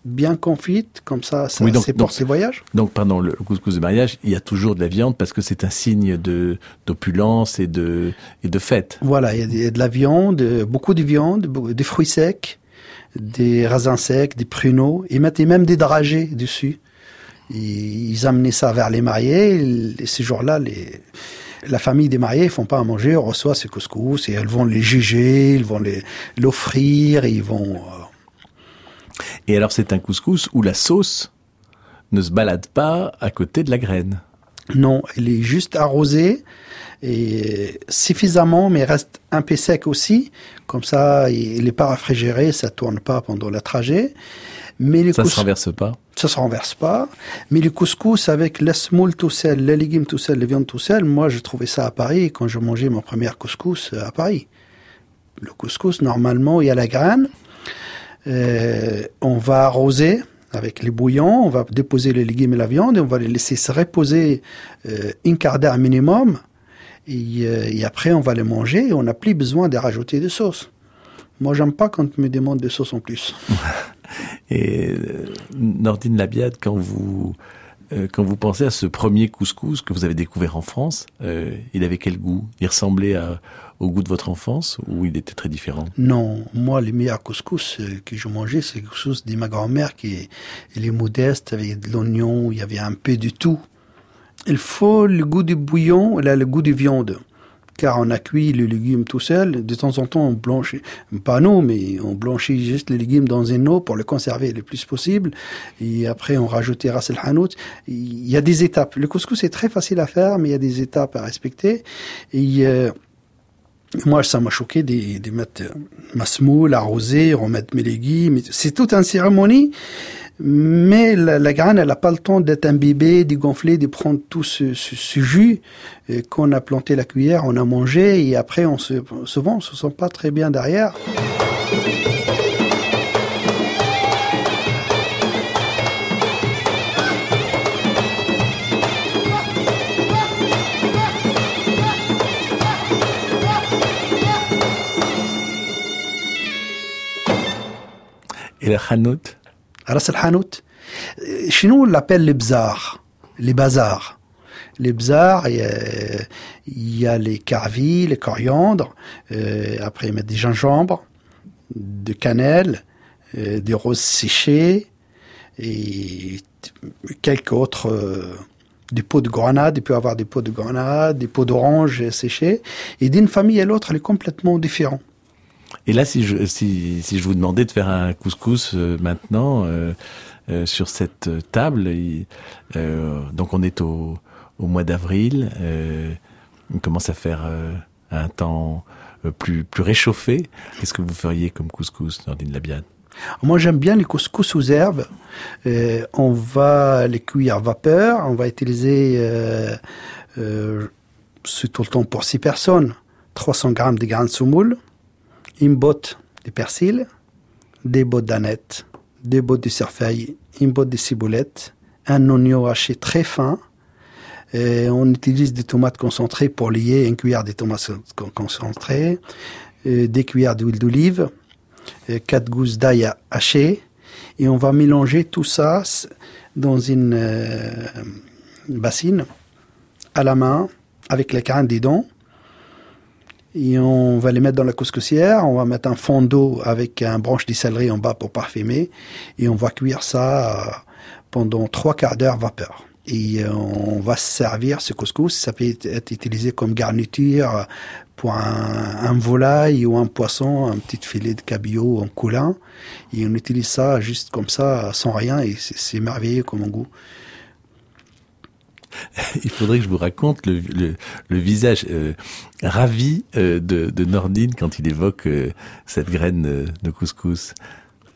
bien 0.05 0.35
confite, 0.35 1.01
comme 1.03 1.23
ça, 1.23 1.49
ça 1.49 1.65
c'est 1.83 1.93
pour 1.93 2.11
ses 2.11 2.23
voyages. 2.23 2.63
Donc 2.73 2.91
pendant 2.91 3.19
le 3.19 3.31
couscous 3.33 3.75
de 3.75 3.79
mariage, 3.79 4.17
il 4.23 4.29
y 4.29 4.35
a 4.35 4.39
toujours 4.39 4.75
de 4.75 4.79
la 4.79 4.87
viande 4.87 5.17
parce 5.17 5.33
que 5.33 5.41
c'est 5.41 5.63
un 5.63 5.69
signe 5.69 6.17
de 6.17 6.57
d'opulence 6.85 7.59
et 7.59 7.67
de 7.67 8.13
et 8.43 8.49
de 8.49 8.59
fête. 8.59 8.99
Voilà, 9.01 9.35
il 9.35 9.55
y 9.55 9.65
a 9.65 9.71
de 9.71 9.79
la 9.79 9.87
viande, 9.87 10.41
beaucoup 10.67 10.93
de 10.93 11.03
viande, 11.03 11.47
des 11.73 11.83
fruits 11.83 12.05
secs, 12.05 12.59
des 13.15 13.67
raisins 13.67 13.97
secs, 13.97 14.35
des 14.35 14.45
pruneaux. 14.45 15.05
Ils 15.09 15.21
mettaient 15.21 15.45
même 15.45 15.65
des 15.65 15.77
dragées 15.77 16.25
dessus. 16.25 16.79
Ils 17.49 18.27
amenaient 18.27 18.51
ça 18.51 18.71
vers 18.73 18.89
les 18.89 19.01
mariés. 19.01 19.95
Et 19.99 20.05
ces 20.05 20.23
jours-là, 20.23 20.59
les 20.59 21.01
la 21.67 21.79
famille 21.79 22.09
des 22.09 22.17
mariés 22.17 22.45
ne 22.45 22.49
font 22.49 22.65
pas 22.65 22.79
à 22.79 22.83
manger, 22.83 23.15
on 23.15 23.23
reçoit 23.23 23.55
ces 23.55 23.67
couscous 23.67 24.29
et 24.29 24.33
elles 24.33 24.47
vont 24.47 24.65
les 24.65 24.81
juger, 24.81 25.55
ils 25.55 25.65
vont 25.65 25.81
l'offrir, 26.37 27.25
ils 27.25 27.43
vont 27.43 27.75
euh, 27.75 28.03
et 29.47 29.57
alors 29.57 29.71
c'est 29.71 29.93
un 29.93 29.99
couscous 29.99 30.49
où 30.53 30.61
la 30.61 30.73
sauce 30.73 31.31
ne 32.11 32.21
se 32.21 32.31
balade 32.31 32.67
pas 32.67 33.11
à 33.19 33.29
côté 33.31 33.63
de 33.63 33.71
la 33.71 33.77
graine. 33.77 34.21
Non, 34.75 35.01
elle 35.15 35.29
est 35.29 35.41
juste 35.41 35.75
arrosée 35.75 36.43
et 37.01 37.79
suffisamment, 37.87 38.69
mais 38.69 38.83
reste 38.83 39.19
un 39.31 39.41
peu 39.41 39.55
sec 39.55 39.87
aussi. 39.87 40.31
Comme 40.67 40.83
ça, 40.83 41.31
il 41.31 41.63
n'est 41.63 41.71
pas 41.71 41.89
réfrigéré, 41.89 42.51
ça 42.51 42.69
tourne 42.69 42.99
pas 42.99 43.21
pendant 43.21 43.49
le 43.49 43.61
trajet. 43.61 44.13
Mais 44.79 45.11
ça 45.11 45.23
ne 45.23 45.27
se 45.27 45.39
renverse 45.39 45.73
pas. 45.73 45.93
Ça 46.15 46.27
se 46.27 46.37
renverse 46.37 46.75
pas. 46.75 47.09
Mais 47.51 47.59
le 47.59 47.69
couscous 47.69 48.29
avec 48.29 48.61
la 48.61 48.73
semoule 48.73 49.15
tout 49.15 49.29
seul, 49.29 49.59
les 49.59 49.75
légumes 49.75 50.05
tout 50.05 50.17
seul, 50.17 50.39
les 50.39 50.45
viandes 50.45 50.67
tout 50.67 50.79
seul, 50.79 51.03
moi 51.03 51.29
j'ai 51.29 51.41
trouvé 51.41 51.65
ça 51.65 51.85
à 51.85 51.91
Paris 51.91 52.31
quand 52.31 52.47
je 52.47 52.59
mangeais 52.59 52.89
mon 52.89 53.01
premier 53.01 53.29
couscous 53.37 53.93
à 53.93 54.11
Paris. 54.11 54.47
Le 55.41 55.51
couscous, 55.53 56.01
normalement, 56.01 56.61
il 56.61 56.67
y 56.67 56.69
a 56.69 56.75
la 56.75 56.87
graine. 56.87 57.29
Euh, 58.27 59.03
on 59.21 59.37
va 59.37 59.65
arroser 59.65 60.21
avec 60.51 60.83
les 60.83 60.91
bouillons, 60.91 61.45
on 61.45 61.49
va 61.49 61.65
déposer 61.69 62.11
les 62.11 62.25
légumes 62.25 62.53
et 62.53 62.57
la 62.57 62.67
viande 62.67 62.97
et 62.97 62.99
on 62.99 63.05
va 63.05 63.19
les 63.19 63.27
laisser 63.27 63.55
se 63.55 63.71
reposer 63.71 64.41
euh, 64.87 65.11
une 65.23 65.37
quart 65.37 65.59
d'heure 65.59 65.77
minimum. 65.77 66.39
Euh, 67.09 67.63
et, 67.71 67.85
après, 67.85 68.11
on 68.11 68.21
va 68.21 68.33
les 68.33 68.43
manger 68.43 68.89
et 68.89 68.93
on 68.93 69.03
n'a 69.03 69.13
plus 69.13 69.33
besoin 69.33 69.69
de 69.69 69.77
rajouter 69.77 70.19
de 70.19 70.27
sauce. 70.27 70.71
Moi, 71.39 71.53
j'aime 71.53 71.71
pas 71.71 71.89
quand 71.89 72.05
on 72.17 72.21
me 72.21 72.29
demande 72.29 72.59
de 72.59 72.69
sauce 72.69 72.93
en 72.93 72.99
plus. 72.99 73.35
et 74.49 74.93
Nordine 75.55 76.17
Labiade, 76.17 76.55
quand 76.61 76.75
vous 76.75 77.35
Euh, 77.91 78.07
quand 78.11 78.23
vous 78.23 78.35
pensez 78.35 78.65
à 78.65 78.69
ce 78.69 78.85
premier 78.85 79.29
couscous 79.29 79.81
que 79.81 79.93
vous 79.93 80.05
avez 80.05 80.13
découvert 80.13 80.57
en 80.57 80.61
France, 80.61 81.05
euh, 81.21 81.55
il 81.73 81.83
avait 81.83 81.97
quel 81.97 82.19
goût? 82.19 82.47
Il 82.59 82.67
ressemblait 82.67 83.15
à, 83.15 83.41
au 83.79 83.89
goût 83.89 84.03
de 84.03 84.09
votre 84.09 84.29
enfance 84.29 84.77
ou 84.87 85.05
il 85.05 85.17
était 85.17 85.33
très 85.33 85.49
différent? 85.49 85.85
Non, 85.97 86.45
moi, 86.53 86.81
les 86.81 86.91
meilleurs 86.91 87.23
couscous 87.23 87.77
euh, 87.79 87.99
que 88.05 88.15
je 88.15 88.27
mangeais, 88.27 88.61
c'est 88.61 88.81
le 88.81 88.87
couscous 88.87 89.25
de 89.25 89.35
ma 89.35 89.47
grand-mère 89.47 89.95
qui 89.95 90.29
il 90.75 90.85
est 90.85 90.91
modeste, 90.91 91.53
avec 91.53 91.79
de 91.79 91.91
l'oignon, 91.91 92.51
il 92.51 92.59
y 92.59 92.61
avait 92.61 92.79
un 92.79 92.93
peu 92.93 93.17
de 93.17 93.29
tout. 93.29 93.59
Il 94.47 94.57
faut 94.57 95.05
le 95.05 95.25
goût 95.25 95.43
du 95.43 95.55
bouillon, 95.55 96.19
là, 96.19 96.35
le 96.35 96.45
goût 96.45 96.61
de 96.61 96.71
viande 96.71 97.19
car 97.79 97.97
on 97.97 98.09
a 98.11 98.19
cuit 98.19 98.51
le 98.51 98.65
légume 98.65 99.05
tout 99.05 99.21
seul. 99.21 99.65
De 99.65 99.75
temps 99.75 99.97
en 99.99 100.05
temps, 100.05 100.27
on 100.27 100.33
blanchit, 100.33 100.81
pas 101.23 101.39
nous, 101.39 101.61
mais 101.61 101.97
on 102.03 102.13
blanchit 102.13 102.63
juste 102.65 102.89
les 102.89 102.97
légumes 102.97 103.27
dans 103.27 103.45
une 103.45 103.69
eau 103.69 103.79
pour 103.79 103.95
le 103.95 104.03
conserver 104.03 104.51
le 104.51 104.63
plus 104.63 104.83
possible. 104.83 105.31
Et 105.79 106.05
après, 106.05 106.35
on 106.37 106.45
rajoutait 106.45 106.91
ras 106.91 107.07
el 107.09 107.17
hanout. 107.23 107.55
Il 107.87 108.29
y 108.29 108.35
a 108.35 108.41
des 108.41 108.65
étapes. 108.65 108.97
Le 108.97 109.07
couscous 109.07 109.45
est 109.45 109.49
très 109.49 109.69
facile 109.69 110.01
à 110.01 110.07
faire, 110.07 110.37
mais 110.39 110.49
il 110.49 110.51
y 110.51 110.55
a 110.55 110.59
des 110.69 110.81
étapes 110.81 111.15
à 111.15 111.21
respecter. 111.21 111.83
Et 112.33 112.67
euh, 112.67 112.91
moi, 114.05 114.23
ça 114.23 114.41
m'a 114.41 114.49
choqué 114.49 114.83
de, 114.83 115.17
de 115.17 115.31
mettre 115.31 115.63
ma 116.15 116.25
semoule, 116.25 116.73
arroser, 116.73 117.33
remettre 117.33 117.73
mes 117.77 117.83
légumes. 117.83 118.41
C'est 118.51 118.71
toute 118.71 118.93
une 118.93 119.03
cérémonie. 119.03 119.71
Mais 120.41 121.17
la, 121.17 121.37
la 121.37 121.53
graine, 121.53 121.77
elle 121.77 121.87
n'a 121.87 121.97
pas 121.97 122.11
le 122.11 122.17
temps 122.17 122.39
d'être 122.39 122.65
imbibée, 122.65 123.25
de 123.25 123.35
gonfler, 123.35 123.77
de 123.77 123.87
prendre 123.87 124.21
tout 124.29 124.43
ce, 124.43 124.73
ce, 124.73 125.19
jus 125.19 125.61
euh, 126.09 126.21
qu'on 126.29 126.53
a 126.53 126.61
planté 126.61 126.95
la 126.95 127.03
cuillère, 127.03 127.43
on 127.45 127.57
a 127.57 127.65
mangé 127.65 128.25
et 128.25 128.37
après, 128.37 128.65
on 128.65 128.77
se, 128.77 129.03
souvent, 129.25 129.57
on 129.57 129.59
se 129.59 129.75
sent 129.75 129.93
pas 129.97 130.07
très 130.07 130.31
bien 130.31 130.49
derrière. 130.49 130.93
Et 148.61 148.67
le 148.67 148.77
hanout 148.89 149.38
Chez 151.49 151.67
nous, 151.67 151.81
on 151.81 151.85
l'appelle 151.85 152.25
les 152.25 152.33
bzars, 152.33 153.03
les 153.37 153.53
bazars? 153.53 154.19
Les 154.79 154.95
il 156.67 156.99
y 156.99 157.05
a, 157.05 157.17
les 157.17 157.37
carvis, 157.37 158.07
les 158.07 158.15
coriandres, 158.15 158.95
euh, 159.31 159.75
après 159.81 160.07
ils 160.07 160.13
mettent 160.13 160.25
des 160.25 160.35
gingembre, 160.35 161.03
de 161.75 162.13
cannelle, 162.13 162.83
euh, 163.37 163.59
des 163.59 163.73
roses 163.73 163.99
séchées 163.99 164.87
et 165.57 166.37
quelques 167.21 167.51
autres, 167.51 167.89
euh, 167.89 168.37
des 168.93 169.03
pots 169.03 169.21
de 169.21 169.29
grenade, 169.29 169.77
il 169.77 169.81
peut 169.81 169.95
avoir 169.95 170.15
des 170.15 170.25
pots 170.25 170.41
de 170.41 170.51
grenade, 170.51 171.17
des 171.17 171.27
pots 171.27 171.45
d'orange 171.45 172.09
séchés. 172.09 172.61
Et 173.01 173.09
d'une 173.09 173.27
famille 173.27 173.59
à 173.61 173.65
l'autre, 173.65 173.91
elle 173.91 173.97
est 173.97 174.01
complètement 174.01 174.57
différente. 174.57 175.01
Et 175.87 175.93
là, 175.93 176.05
si 176.05 176.23
je, 176.23 176.45
si, 176.45 177.01
si 177.01 177.19
je 177.19 177.23
vous 177.23 177.33
demandais 177.33 177.65
de 177.65 177.71
faire 177.71 177.89
un 177.89 178.13
couscous 178.13 178.73
euh, 178.75 178.97
maintenant 179.01 179.65
euh, 179.65 179.93
euh, 180.49 180.65
sur 180.65 180.87
cette 180.87 181.29
table, 181.51 181.89
euh, 182.75 183.21
donc 183.33 183.53
on 183.53 183.63
est 183.63 183.81
au, 183.81 184.17
au 184.59 184.67
mois 184.67 184.83
d'avril, 184.83 185.49
euh, 185.59 186.13
on 186.73 186.79
commence 186.79 187.09
à 187.09 187.13
faire 187.13 187.43
euh, 187.45 187.73
un 188.11 188.27
temps 188.29 188.83
plus, 189.37 189.63
plus 189.63 189.83
réchauffé. 189.83 190.49
Qu'est-ce 190.79 190.93
que 190.93 191.01
vous 191.01 191.13
feriez 191.13 191.49
comme 191.49 191.69
couscous, 191.69 192.25
Nordine 192.27 192.51
Labiade 192.53 192.83
Moi, 193.43 193.57
j'aime 193.57 193.77
bien 193.77 193.95
les 193.95 194.05
couscous 194.05 194.55
aux 194.55 194.61
herbes. 194.61 195.05
Euh, 195.65 196.05
on 196.13 196.31
va 196.31 197.07
les 197.07 197.19
cuire 197.19 197.55
à 197.55 197.59
vapeur. 197.59 198.19
On 198.25 198.35
va 198.35 198.47
utiliser, 198.47 199.15
euh, 199.17 199.75
euh, 200.37 200.87
c'est 201.43 201.71
tout 201.71 201.81
le 201.81 201.87
temps 201.87 202.03
pour 202.03 202.23
six 202.23 202.39
personnes, 202.39 202.93
300 203.33 203.71
grammes 203.71 203.99
de 203.99 204.05
graines 204.05 204.25
de 204.25 204.31
semoule, 204.31 204.77
une 205.61 205.75
botte 205.75 206.17
de 206.45 206.51
persil, 206.51 207.07
des 207.85 208.03
bottes 208.03 208.25
d'aneth, 208.25 208.85
des 209.23 209.41
bottes 209.41 209.63
de 209.63 209.69
cerfeuil, 209.69 210.35
une 210.61 210.71
botte 210.71 210.89
de 210.89 210.97
ciboulette, 210.97 211.73
un 212.07 212.29
oignon 212.29 212.65
haché 212.65 212.95
très 212.95 213.23
fin. 213.23 213.59
Et 214.53 214.89
on 214.89 215.05
utilise 215.05 215.53
des 215.53 215.63
tomates 215.63 215.97
concentrées 215.97 216.49
pour 216.49 216.71
lier 216.71 217.05
une 217.05 217.15
cuillère 217.15 217.43
de 217.43 217.51
tomates 217.51 217.91
con- 218.15 218.31
concentrées, 218.33 219.19
euh, 219.85 220.07
des 220.07 220.23
cuillères 220.23 220.55
d'huile 220.55 220.79
d'olive, 220.79 221.29
euh, 222.09 222.19
quatre 222.25 222.49
gousses 222.49 222.77
d'ail 222.77 223.11
hachées 223.29 223.83
et 224.39 224.47
on 224.47 224.57
va 224.57 224.71
mélanger 224.71 225.23
tout 225.23 225.43
ça 225.43 225.83
dans 226.55 226.79
une 226.79 227.13
euh, 227.13 227.85
bassine 228.67 229.25
à 230.15 230.23
la 230.23 230.33
main 230.33 230.67
avec 231.09 231.31
les 231.31 231.41
graines 231.41 231.67
dedans 231.67 232.05
et 233.55 233.79
on 233.79 234.19
va 234.19 234.31
les 234.31 234.39
mettre 234.39 234.57
dans 234.57 234.63
la 234.63 234.73
couscoussière, 234.73 235.47
on 235.47 235.55
va 235.55 235.65
mettre 235.65 235.89
un 235.89 235.95
fond 235.95 236.21
d'eau 236.21 236.61
avec 236.63 237.01
un 237.01 237.19
branche 237.19 237.45
de 237.45 237.89
en 237.89 237.97
bas 237.97 238.13
pour 238.13 238.31
parfumer 238.31 238.91
et 239.37 239.49
on 239.49 239.55
va 239.55 239.69
cuire 239.71 240.03
ça 240.03 240.67
euh, 240.67 240.71
pendant 241.31 241.67
trois 241.67 241.95
quarts 241.95 242.15
d'heure 242.15 242.37
vapeur. 242.37 242.85
Et 243.07 243.43
euh, 243.43 243.51
on 243.51 243.99
va 243.99 244.15
se 244.15 244.31
servir 244.31 244.81
ce 244.81 244.93
couscous, 244.93 245.35
ça 245.35 245.51
peut 245.51 245.65
être- 245.65 246.11
utilisé 246.11 246.51
comme 246.51 246.73
garniture 246.75 247.55
euh, 247.55 247.63
pour 248.15 248.33
un, 248.33 248.97
un 249.01 249.13
volaille 249.17 249.85
ou 249.85 249.97
un 249.97 250.05
poisson, 250.05 250.67
un 250.67 250.77
petit 250.77 250.99
filet 251.01 251.33
de 251.33 251.41
cabillaud 251.41 251.99
en 251.99 252.07
coulin. 252.07 252.55
Et 253.13 253.25
on 253.25 253.33
utilise 253.33 253.67
ça 253.67 253.99
juste 253.99 254.29
comme 254.29 254.49
ça, 254.49 254.91
sans 254.93 255.11
rien, 255.11 255.39
et 255.39 255.55
c'est 255.57 255.77
c'est 255.77 255.99
merveilleux 255.99 256.43
comme 256.43 256.67
goût. 256.67 256.87
Il 259.43 259.49
faudrait 259.49 259.77
que 259.77 259.83
je 259.83 259.89
vous 259.89 259.97
raconte 259.97 260.45
le, 260.45 260.95
visage 261.29 261.85
euh, 261.89 262.13
ravi 262.63 263.23
euh, 263.35 263.59
de, 263.59 263.89
de 263.89 264.05
Nordine 264.05 264.53
quand 264.55 264.79
il 264.79 264.87
évoque 264.87 265.27
euh, 265.27 265.51
cette 265.85 266.09
graine 266.09 266.67
de 266.81 266.91
couscous. 266.91 267.53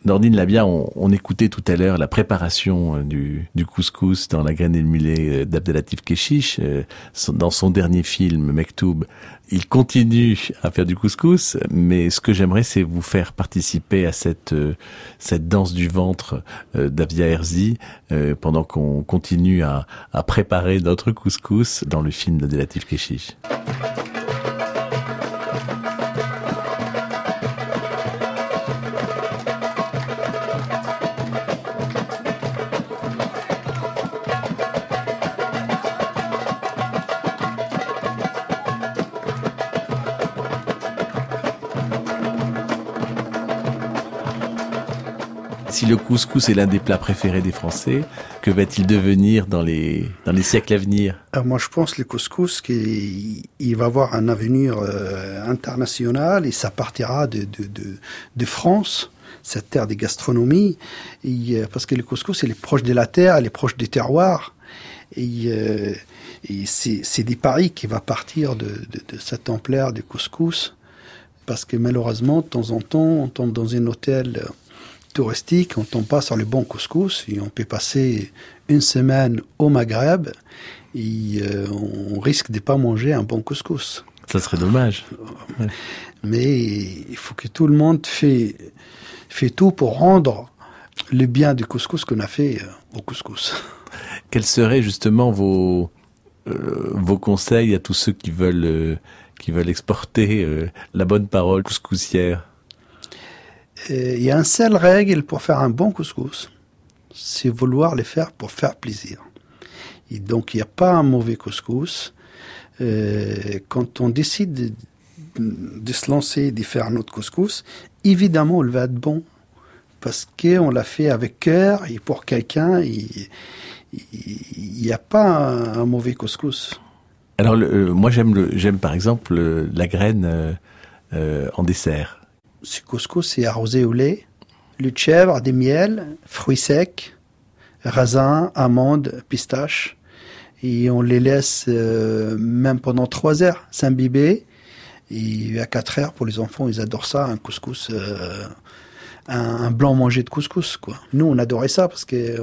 Nordine 0.06 0.36
Labia, 0.36 0.66
on, 0.66 0.90
on 0.96 1.12
écoutait 1.12 1.50
tout 1.50 1.64
à 1.68 1.76
l'heure 1.76 1.98
la 1.98 2.08
préparation 2.08 2.98
euh, 2.98 3.04
du, 3.04 3.50
du 3.56 3.66
couscous 3.66 4.28
dans 4.28 4.44
La 4.44 4.54
graine 4.54 4.76
et 4.76 4.82
le 4.82 4.88
mulet 4.88 5.42
euh, 5.42 5.46
d'Abdelatif 5.46 6.02
Keshish. 6.02 6.60
euh, 6.60 6.84
dans 7.30 7.50
son 7.50 7.70
dernier 7.70 8.04
film, 8.04 8.52
Mektoub, 8.52 9.06
il 9.50 9.68
continue 9.68 10.38
à 10.62 10.72
faire 10.72 10.86
du 10.86 10.96
couscous, 10.96 11.58
mais 11.70 12.10
ce 12.10 12.20
que 12.20 12.34
j'aimerais, 12.34 12.64
c'est 12.64 12.84
vous 12.84 13.02
faire 13.02 13.34
participer 13.34 14.06
à 14.06 14.12
cette, 14.12 14.56
cette 15.20 15.48
danse 15.48 15.74
du 15.74 15.88
ventre 15.88 16.44
d'Avia 16.74 17.28
Herzi 17.28 17.78
pendant 18.42 18.64
qu'on 18.64 19.04
continue 19.04 19.62
à, 19.64 19.86
à 20.12 20.24
préparer 20.24 20.80
notre 20.80 21.12
couscous 21.12 21.84
dans 21.86 22.02
le 22.02 22.10
film 22.10 22.40
d'Abdelatif 22.40 22.86
Keshish. 22.86 23.36
Le 45.94 45.98
couscous 45.98 46.50
est 46.50 46.56
l'un 46.56 46.66
des 46.66 46.80
plats 46.80 46.98
préférés 46.98 47.44
des 47.44 47.52
Français, 47.52 48.04
que 48.42 48.50
va-t-il 48.50 48.88
devenir 48.88 49.46
dans 49.46 49.62
les, 49.62 50.10
dans 50.26 50.32
les 50.32 50.42
siècles 50.42 50.74
à 50.74 50.78
venir? 50.78 51.20
Alors 51.34 51.46
moi, 51.46 51.60
je 51.60 51.68
pense 51.68 52.00
le 52.00 52.04
couscous 52.04 52.64
va 53.76 53.86
avoir 53.86 54.16
un 54.16 54.28
avenir 54.28 54.80
euh, 54.80 55.48
international 55.48 56.48
et 56.48 56.52
ça 56.52 56.72
partira 56.72 57.28
de, 57.28 57.42
de, 57.44 57.98
de, 58.36 58.46
France, 58.46 59.12
cette 59.44 59.70
terre 59.70 59.86
des 59.86 59.96
gastronomies, 59.96 60.80
euh, 61.28 61.68
parce 61.72 61.86
que 61.86 61.94
le 61.94 62.02
couscous, 62.02 62.42
il 62.42 62.50
est 62.50 62.60
proche 62.60 62.82
de 62.82 62.94
la 62.94 63.06
terre, 63.06 63.38
il 63.40 63.46
est 63.46 63.52
proche 63.52 63.78
des 63.78 63.88
terroirs. 63.88 64.56
Et, 65.16 65.44
euh, 65.46 65.94
c'est 66.66 67.24
des 67.24 67.36
paris 67.36 67.70
qui 67.70 67.86
va 67.86 68.00
partir 68.00 68.56
de, 68.56 68.66
de, 68.66 69.00
de 69.12 69.52
ampleur 69.52 69.94
du 69.94 70.02
couscous, 70.02 70.76
parce 71.46 71.66
que 71.66 71.78
malheureusement, 71.78 72.42
de 72.42 72.48
temps 72.48 72.72
en 72.72 72.82
temps, 72.82 73.12
on 73.26 73.28
tombe 73.28 73.52
dans 73.52 73.76
un 73.76 73.86
hôtel 73.88 74.42
euh, 74.42 74.48
touristique, 75.14 75.78
on 75.78 75.84
tombe 75.84 76.06
pas 76.06 76.22
sur 76.22 76.36
le 76.36 76.46
bon 76.46 76.64
couscous, 76.64 77.26
et 77.28 77.40
on 77.40 77.50
peut 77.50 77.66
passer 77.66 78.32
une 78.68 78.82
semaine 78.82 79.42
au 79.60 79.70
Maghreb, 79.70 80.30
et 80.96 81.42
euh, 81.42 81.68
on 81.72 82.20
risque 82.20 82.52
de 82.52 82.60
pas 82.60 82.78
manger 82.78 83.14
un 83.14 83.24
bon 83.24 83.42
couscous. 83.42 84.04
Ça 84.28 84.40
serait 84.40 84.58
dommage. 84.58 85.06
Mais 86.24 86.62
il 87.10 87.18
faut 87.18 87.36
que 87.36 87.48
tout 87.48 87.68
le 87.68 87.76
monde 87.76 88.06
fait, 88.06 88.56
fait 89.30 89.50
tout 89.50 89.72
pour 89.72 89.98
rendre 89.98 90.50
le 91.12 91.26
bien 91.26 91.54
du 91.54 91.66
couscous 91.66 92.06
qu'on 92.06 92.20
a 92.20 92.28
fait 92.28 92.62
euh, 92.62 92.98
au 92.98 93.02
couscous. 93.02 93.54
Quels 94.32 94.46
seraient 94.46 94.82
justement 94.82 95.32
vos, 95.32 95.92
euh, 96.48 96.92
vos 96.94 97.18
conseils 97.18 97.76
à 97.76 97.80
tous 97.80 97.94
ceux 97.94 98.14
qui 98.14 98.32
veulent, 98.32 98.66
euh, 98.66 98.96
qui 99.40 99.52
veulent 99.52 99.70
exporter 99.70 100.48
la 100.94 101.06
bonne 101.06 101.28
parole 101.28 101.64
couscoussière 101.64 102.48
Il 103.90 104.22
y 104.22 104.32
a 104.32 104.38
une 104.38 104.44
seule 104.44 104.76
règle 104.76 105.24
pour 105.24 105.42
faire 105.42 105.60
un 105.60 105.70
bon 105.70 105.92
couscous, 105.92 106.50
c'est 107.14 107.50
vouloir 107.50 107.96
le 107.96 108.04
faire 108.04 108.32
pour 108.32 108.52
faire 108.52 108.76
plaisir. 108.76 109.20
Donc, 110.20 110.54
il 110.54 110.58
n'y 110.58 110.64
a 110.64 110.68
pas 110.68 110.92
un 110.92 111.04
mauvais 111.04 111.36
couscous. 111.36 112.14
Euh, 112.82 113.60
quand 113.68 114.02
on 114.02 114.10
décide 114.10 114.74
de, 115.38 115.94
se 115.94 116.10
lancer, 116.10 116.52
de 116.52 116.64
faire 116.64 116.86
un 116.86 116.96
autre 116.96 117.14
couscous, 117.14 117.64
évidemment, 118.04 118.64
il 118.64 118.70
va 118.70 118.84
être 118.84 118.94
bon. 118.94 119.24
Parce 120.02 120.28
qu'on 120.40 120.70
l'a 120.70 120.84
fait 120.84 121.10
avec 121.10 121.40
cœur 121.40 121.90
et 121.90 121.98
pour 121.98 122.26
quelqu'un, 122.26 122.82
il 122.82 123.30
n'y 124.52 124.92
a 124.92 124.98
pas 124.98 125.26
un, 125.26 125.86
mauvais 125.86 126.14
couscous. 126.14 126.80
Alors, 127.38 127.56
euh, 127.56 127.94
moi, 127.94 128.12
j'aime, 128.12 128.80
par 128.80 128.94
exemple 128.94 129.34
le, 129.34 129.70
la 129.74 129.88
graine 129.88 130.58
euh, 131.14 131.50
en 131.54 131.64
dessert. 131.64 132.20
Ce 132.64 132.82
couscous, 132.82 133.28
c'est 133.28 133.46
arrosé 133.46 133.84
au 133.84 133.92
lait, 133.92 134.26
le 134.80 134.92
chèvre, 134.96 135.42
des 135.42 135.52
miels, 135.52 136.16
fruits 136.26 136.56
secs, 136.56 137.14
raisins, 137.84 138.52
amandes, 138.56 139.22
pistaches. 139.28 139.98
Et 140.64 140.90
on 140.90 141.02
les 141.02 141.20
laisse 141.20 141.66
euh, 141.68 142.38
même 142.38 142.80
pendant 142.80 143.06
trois 143.06 143.44
heures 143.44 143.68
s'imbiber. 143.70 144.46
Et 145.12 145.60
à 145.60 145.66
4 145.66 146.00
heures, 146.00 146.14
pour 146.14 146.26
les 146.26 146.40
enfants, 146.40 146.70
ils 146.70 146.80
adorent 146.80 147.06
ça, 147.06 147.26
un 147.26 147.36
couscous, 147.36 147.90
euh, 147.92 148.48
un, 149.28 149.70
blanc 149.70 149.94
mangé 149.94 150.24
de 150.24 150.30
couscous. 150.30 150.78
Quoi. 150.78 150.96
Nous, 151.12 151.26
on 151.26 151.38
adorait 151.38 151.68
ça 151.68 151.90
parce 151.90 152.06
que 152.06 152.38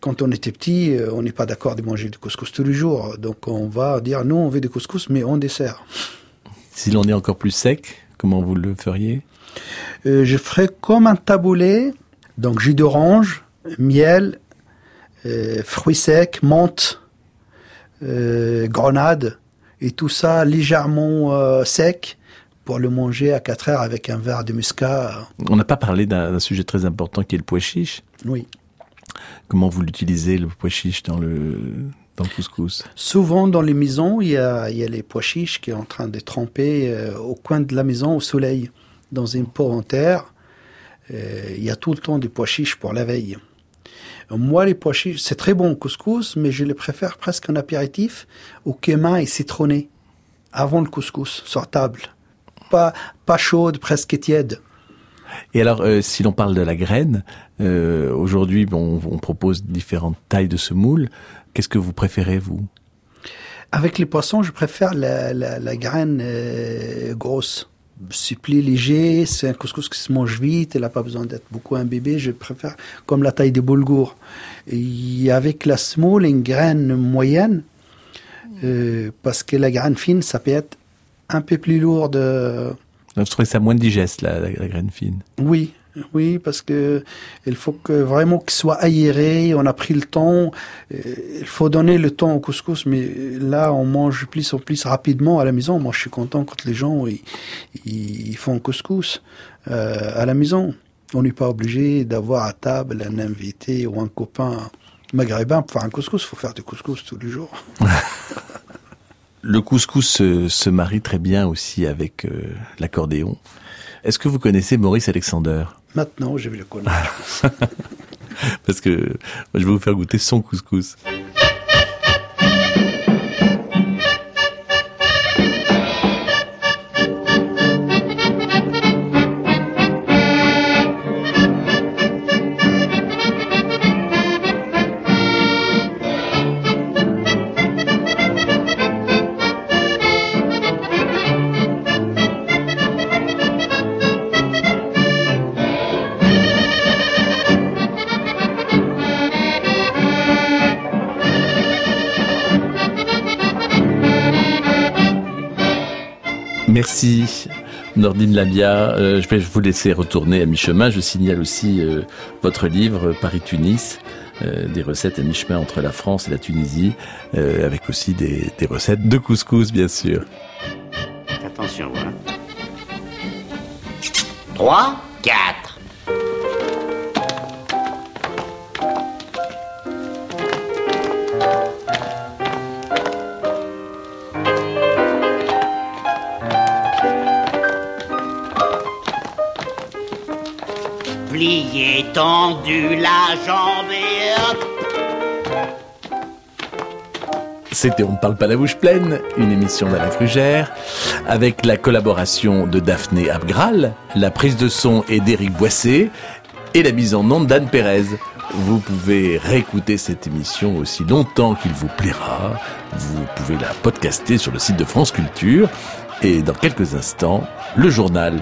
quand 0.00 0.20
on 0.20 0.30
était 0.32 0.52
petit, 0.52 0.94
euh, 0.94 1.08
on 1.14 1.22
n'est 1.22 1.32
pas 1.32 1.46
d'accord 1.46 1.76
de 1.76 1.82
manger 1.82 2.10
du 2.10 2.18
couscous 2.18 2.52
tous 2.52 2.62
les 2.62 2.74
jours. 2.74 3.16
Donc 3.16 3.48
on 3.48 3.68
va 3.68 4.02
dire, 4.02 4.22
nous, 4.26 4.36
on 4.36 4.50
veut 4.50 4.60
du 4.60 4.68
couscous, 4.68 5.08
mais 5.08 5.24
on 5.24 5.38
dessert. 5.38 5.82
Si 6.72 6.90
l'on 6.90 7.04
est 7.04 7.14
encore 7.14 7.36
plus 7.36 7.52
sec, 7.52 8.03
comment 8.24 8.40
vous 8.40 8.54
le 8.54 8.74
feriez 8.74 9.20
euh, 10.06 10.24
Je 10.24 10.38
ferais 10.38 10.70
comme 10.80 11.06
un 11.06 11.14
taboulé, 11.14 11.92
donc 12.38 12.58
jus 12.58 12.72
d'orange, 12.72 13.44
miel, 13.78 14.38
euh, 15.26 15.60
fruits 15.62 15.94
secs, 15.94 16.42
menthe, 16.42 17.02
euh, 18.02 18.66
grenade, 18.66 19.36
et 19.82 19.90
tout 19.90 20.08
ça 20.08 20.46
légèrement 20.46 21.62
sec 21.66 22.16
pour 22.64 22.78
le 22.78 22.88
manger 22.88 23.34
à 23.34 23.40
4 23.40 23.68
heures 23.68 23.82
avec 23.82 24.08
un 24.08 24.16
verre 24.16 24.42
de 24.42 24.54
muscat. 24.54 25.28
On 25.50 25.56
n'a 25.56 25.64
pas 25.66 25.76
parlé 25.76 26.06
d'un 26.06 26.38
sujet 26.38 26.64
très 26.64 26.86
important 26.86 27.24
qui 27.24 27.34
est 27.34 27.38
le 27.38 27.44
pois 27.44 27.58
chiche. 27.58 28.00
Oui. 28.24 28.48
Comment 29.48 29.68
vous 29.68 29.82
l'utilisez, 29.82 30.38
le 30.38 30.46
pois 30.46 30.70
chiche, 30.70 31.02
dans 31.02 31.18
le, 31.18 31.60
dans 32.16 32.24
le 32.24 32.30
couscous 32.30 32.84
Souvent, 32.94 33.48
dans 33.48 33.62
les 33.62 33.74
maisons, 33.74 34.20
il 34.20 34.28
y 34.28 34.36
a, 34.36 34.70
il 34.70 34.78
y 34.78 34.84
a 34.84 34.88
les 34.88 35.02
pois 35.02 35.22
chiches 35.22 35.60
qui 35.60 35.70
sont 35.70 35.78
en 35.78 35.84
train 35.84 36.08
de 36.08 36.20
tremper 36.20 36.92
euh, 36.92 37.18
au 37.18 37.34
coin 37.34 37.60
de 37.60 37.74
la 37.74 37.84
maison, 37.84 38.16
au 38.16 38.20
soleil, 38.20 38.70
dans 39.12 39.26
une 39.26 39.46
pot 39.46 39.70
en 39.70 39.82
terre. 39.82 40.32
Euh, 41.12 41.54
il 41.56 41.64
y 41.64 41.70
a 41.70 41.76
tout 41.76 41.92
le 41.92 41.98
temps 41.98 42.18
des 42.18 42.28
pois 42.28 42.46
chiches 42.46 42.76
pour 42.76 42.92
la 42.92 43.04
veille. 43.04 43.36
Moi, 44.30 44.64
les 44.64 44.74
pois 44.74 44.92
chiches, 44.92 45.20
c'est 45.20 45.34
très 45.34 45.54
bon 45.54 45.72
au 45.72 45.76
couscous, 45.76 46.36
mais 46.36 46.50
je 46.50 46.64
les 46.64 46.74
préfère 46.74 47.18
presque 47.18 47.50
en 47.50 47.56
apéritif 47.56 48.26
au 48.64 48.72
cumin 48.72 49.16
et 49.16 49.26
citronné, 49.26 49.90
avant 50.52 50.80
le 50.80 50.88
couscous, 50.88 51.42
sur 51.44 51.66
table. 51.66 52.00
Pas, 52.70 52.94
pas 53.26 53.36
chaude, 53.36 53.78
presque 53.78 54.18
tiède. 54.18 54.60
Et 55.52 55.60
alors, 55.60 55.82
euh, 55.82 56.00
si 56.00 56.22
l'on 56.22 56.32
parle 56.32 56.54
de 56.54 56.62
la 56.62 56.76
graine, 56.76 57.24
euh, 57.60 58.12
aujourd'hui, 58.12 58.66
bon, 58.66 59.00
on 59.04 59.18
propose 59.18 59.64
différentes 59.64 60.16
tailles 60.28 60.48
de 60.48 60.56
semoule. 60.56 61.08
Qu'est-ce 61.54 61.68
que 61.68 61.78
vous 61.78 61.92
préférez, 61.92 62.38
vous? 62.38 62.66
Avec 63.72 63.98
les 63.98 64.06
poissons, 64.06 64.42
je 64.42 64.52
préfère 64.52 64.92
la, 64.92 65.32
la, 65.32 65.58
la 65.58 65.76
graine 65.76 66.20
euh, 66.20 67.14
grosse. 67.14 67.70
C'est 68.10 68.38
plus 68.38 68.60
léger, 68.60 69.24
c'est 69.24 69.48
un 69.48 69.52
couscous 69.52 69.88
qui 69.88 69.98
se 69.98 70.12
mange 70.12 70.40
vite, 70.40 70.74
elle 70.74 70.82
n'a 70.82 70.88
pas 70.88 71.02
besoin 71.02 71.26
d'être 71.26 71.46
beaucoup 71.50 71.76
imbibé. 71.76 72.18
Je 72.18 72.32
préfère 72.32 72.76
comme 73.06 73.22
la 73.22 73.30
taille 73.32 73.52
des 73.52 73.60
boulgours. 73.60 74.16
Et 74.66 75.30
avec 75.30 75.64
la 75.64 75.76
semoule, 75.76 76.26
une 76.26 76.42
graine 76.42 76.94
moyenne, 76.96 77.62
euh, 78.64 79.12
parce 79.22 79.44
que 79.44 79.56
la 79.56 79.70
graine 79.70 79.96
fine, 79.96 80.22
ça 80.22 80.40
peut 80.40 80.50
être 80.50 80.76
un 81.28 81.40
peu 81.40 81.56
plus 81.56 81.78
lourd 81.78 82.08
de... 82.08 82.70
Vous 83.16 83.24
trouvez 83.24 83.46
ça 83.46 83.60
moins 83.60 83.76
digeste, 83.76 84.22
la, 84.22 84.40
la, 84.40 84.50
la 84.50 84.68
graine 84.68 84.90
fine? 84.90 85.20
Oui, 85.40 85.72
oui, 86.12 86.38
parce 86.38 86.62
que 86.62 87.04
il 87.46 87.54
faut 87.54 87.76
vraiment 87.86 88.38
qu'il 88.38 88.50
soit 88.50 88.76
aéré. 88.76 89.54
On 89.54 89.64
a 89.66 89.72
pris 89.72 89.94
le 89.94 90.02
temps. 90.02 90.50
Il 90.90 91.46
faut 91.46 91.68
donner 91.68 91.98
le 91.98 92.10
temps 92.10 92.32
au 92.32 92.40
couscous, 92.40 92.86
mais 92.86 93.08
là, 93.40 93.72
on 93.72 93.84
mange 93.84 94.26
plus 94.26 94.52
en 94.54 94.58
plus 94.58 94.84
rapidement 94.84 95.40
à 95.40 95.44
la 95.44 95.52
maison. 95.52 95.78
Moi, 95.78 95.92
je 95.92 96.00
suis 96.00 96.10
content 96.10 96.44
quand 96.44 96.64
les 96.64 96.74
gens 96.74 97.06
ils, 97.06 97.20
ils 97.84 98.36
font 98.36 98.58
couscous 98.58 99.22
euh, 99.70 100.12
à 100.14 100.26
la 100.26 100.34
maison. 100.34 100.74
On 101.14 101.22
n'est 101.22 101.32
pas 101.32 101.48
obligé 101.48 102.04
d'avoir 102.04 102.44
à 102.44 102.52
table 102.52 103.06
un 103.08 103.18
invité 103.18 103.86
ou 103.86 104.00
un 104.00 104.08
copain 104.08 104.70
maghrébin 105.12 105.62
pour 105.62 105.72
faire 105.72 105.84
un 105.84 105.90
couscous. 105.90 106.22
Il 106.22 106.26
faut 106.26 106.36
faire 106.36 106.54
du 106.54 106.62
couscous 106.62 107.04
tous 107.04 107.18
les 107.18 107.28
jours. 107.28 107.50
le 109.42 109.60
couscous 109.60 110.08
se, 110.08 110.48
se, 110.48 110.70
marie 110.70 111.00
très 111.00 111.18
bien 111.18 111.46
aussi 111.46 111.86
avec 111.86 112.24
euh, 112.24 112.54
l'accordéon. 112.78 113.38
Est-ce 114.02 114.18
que 114.18 114.28
vous 114.28 114.38
connaissez 114.38 114.76
Maurice 114.76 115.08
Alexander? 115.08 115.64
Maintenant, 115.94 116.36
je 116.36 116.48
vais 116.48 116.58
le 116.58 116.64
connaître. 116.64 117.42
Parce 118.66 118.80
que 118.80 119.14
je 119.54 119.58
vais 119.58 119.64
vous 119.64 119.78
faire 119.78 119.94
goûter 119.94 120.18
son 120.18 120.42
couscous. 120.42 120.96
Merci 156.84 157.48
Nordine 157.96 158.34
Labia. 158.34 158.90
Euh, 158.90 159.22
je 159.22 159.26
vais 159.30 159.38
vous 159.38 159.60
laisser 159.60 159.94
retourner 159.94 160.42
à 160.42 160.44
mi-chemin. 160.44 160.90
Je 160.90 161.00
signale 161.00 161.40
aussi 161.40 161.80
euh, 161.80 162.02
votre 162.42 162.68
livre 162.68 163.14
Paris-Tunis, 163.22 164.00
euh, 164.42 164.68
des 164.68 164.82
recettes 164.82 165.18
à 165.18 165.22
mi-chemin 165.22 165.56
entre 165.56 165.80
la 165.80 165.92
France 165.92 166.28
et 166.28 166.30
la 166.30 166.36
Tunisie, 166.36 166.92
avec 167.32 167.88
aussi 167.88 168.12
des, 168.12 168.52
recettes 168.66 169.08
de 169.08 169.16
couscous, 169.16 169.72
bien 169.72 169.88
sûr. 169.88 170.26
Attention, 171.42 171.90
hein. 171.96 172.12
3, 174.54 175.00
4. 175.22 175.63
C'était 197.72 198.04
On 198.04 198.12
ne 198.12 198.16
parle 198.16 198.36
pas 198.36 198.46
la 198.46 198.56
bouche 198.56 198.76
pleine, 198.76 199.18
une 199.36 199.50
émission 199.50 199.90
d'Alain 199.90 200.10
Frugère, 200.10 200.70
avec 201.26 201.66
la 201.66 201.76
collaboration 201.76 202.68
de 202.68 202.78
Daphné 202.78 203.28
Abgral, 203.28 203.92
la 204.14 204.30
prise 204.30 204.56
de 204.56 204.68
son 204.68 205.04
est 205.08 205.18
d'Éric 205.18 205.50
Boissé 205.52 206.12
et 206.74 206.84
la 206.84 206.92
mise 206.92 207.12
en 207.12 207.28
onde 207.28 207.48
d'Anne 207.48 207.68
Pérez. 207.68 208.04
Vous 208.52 208.78
pouvez 208.78 209.36
réécouter 209.38 209.98
cette 209.98 210.28
émission 210.28 210.76
aussi 210.76 211.02
longtemps 211.02 211.56
qu'il 211.56 211.72
vous 211.72 211.88
plaira. 211.88 212.52
Vous 212.92 213.24
pouvez 213.34 213.56
la 213.58 213.74
podcaster 213.82 214.38
sur 214.38 214.52
le 214.52 214.60
site 214.60 214.76
de 214.76 214.84
France 214.84 215.10
Culture. 215.10 215.68
Et 216.22 216.42
dans 216.42 216.54
quelques 216.54 216.94
instants, 216.94 217.44
le 217.74 217.90
journal 217.90 218.38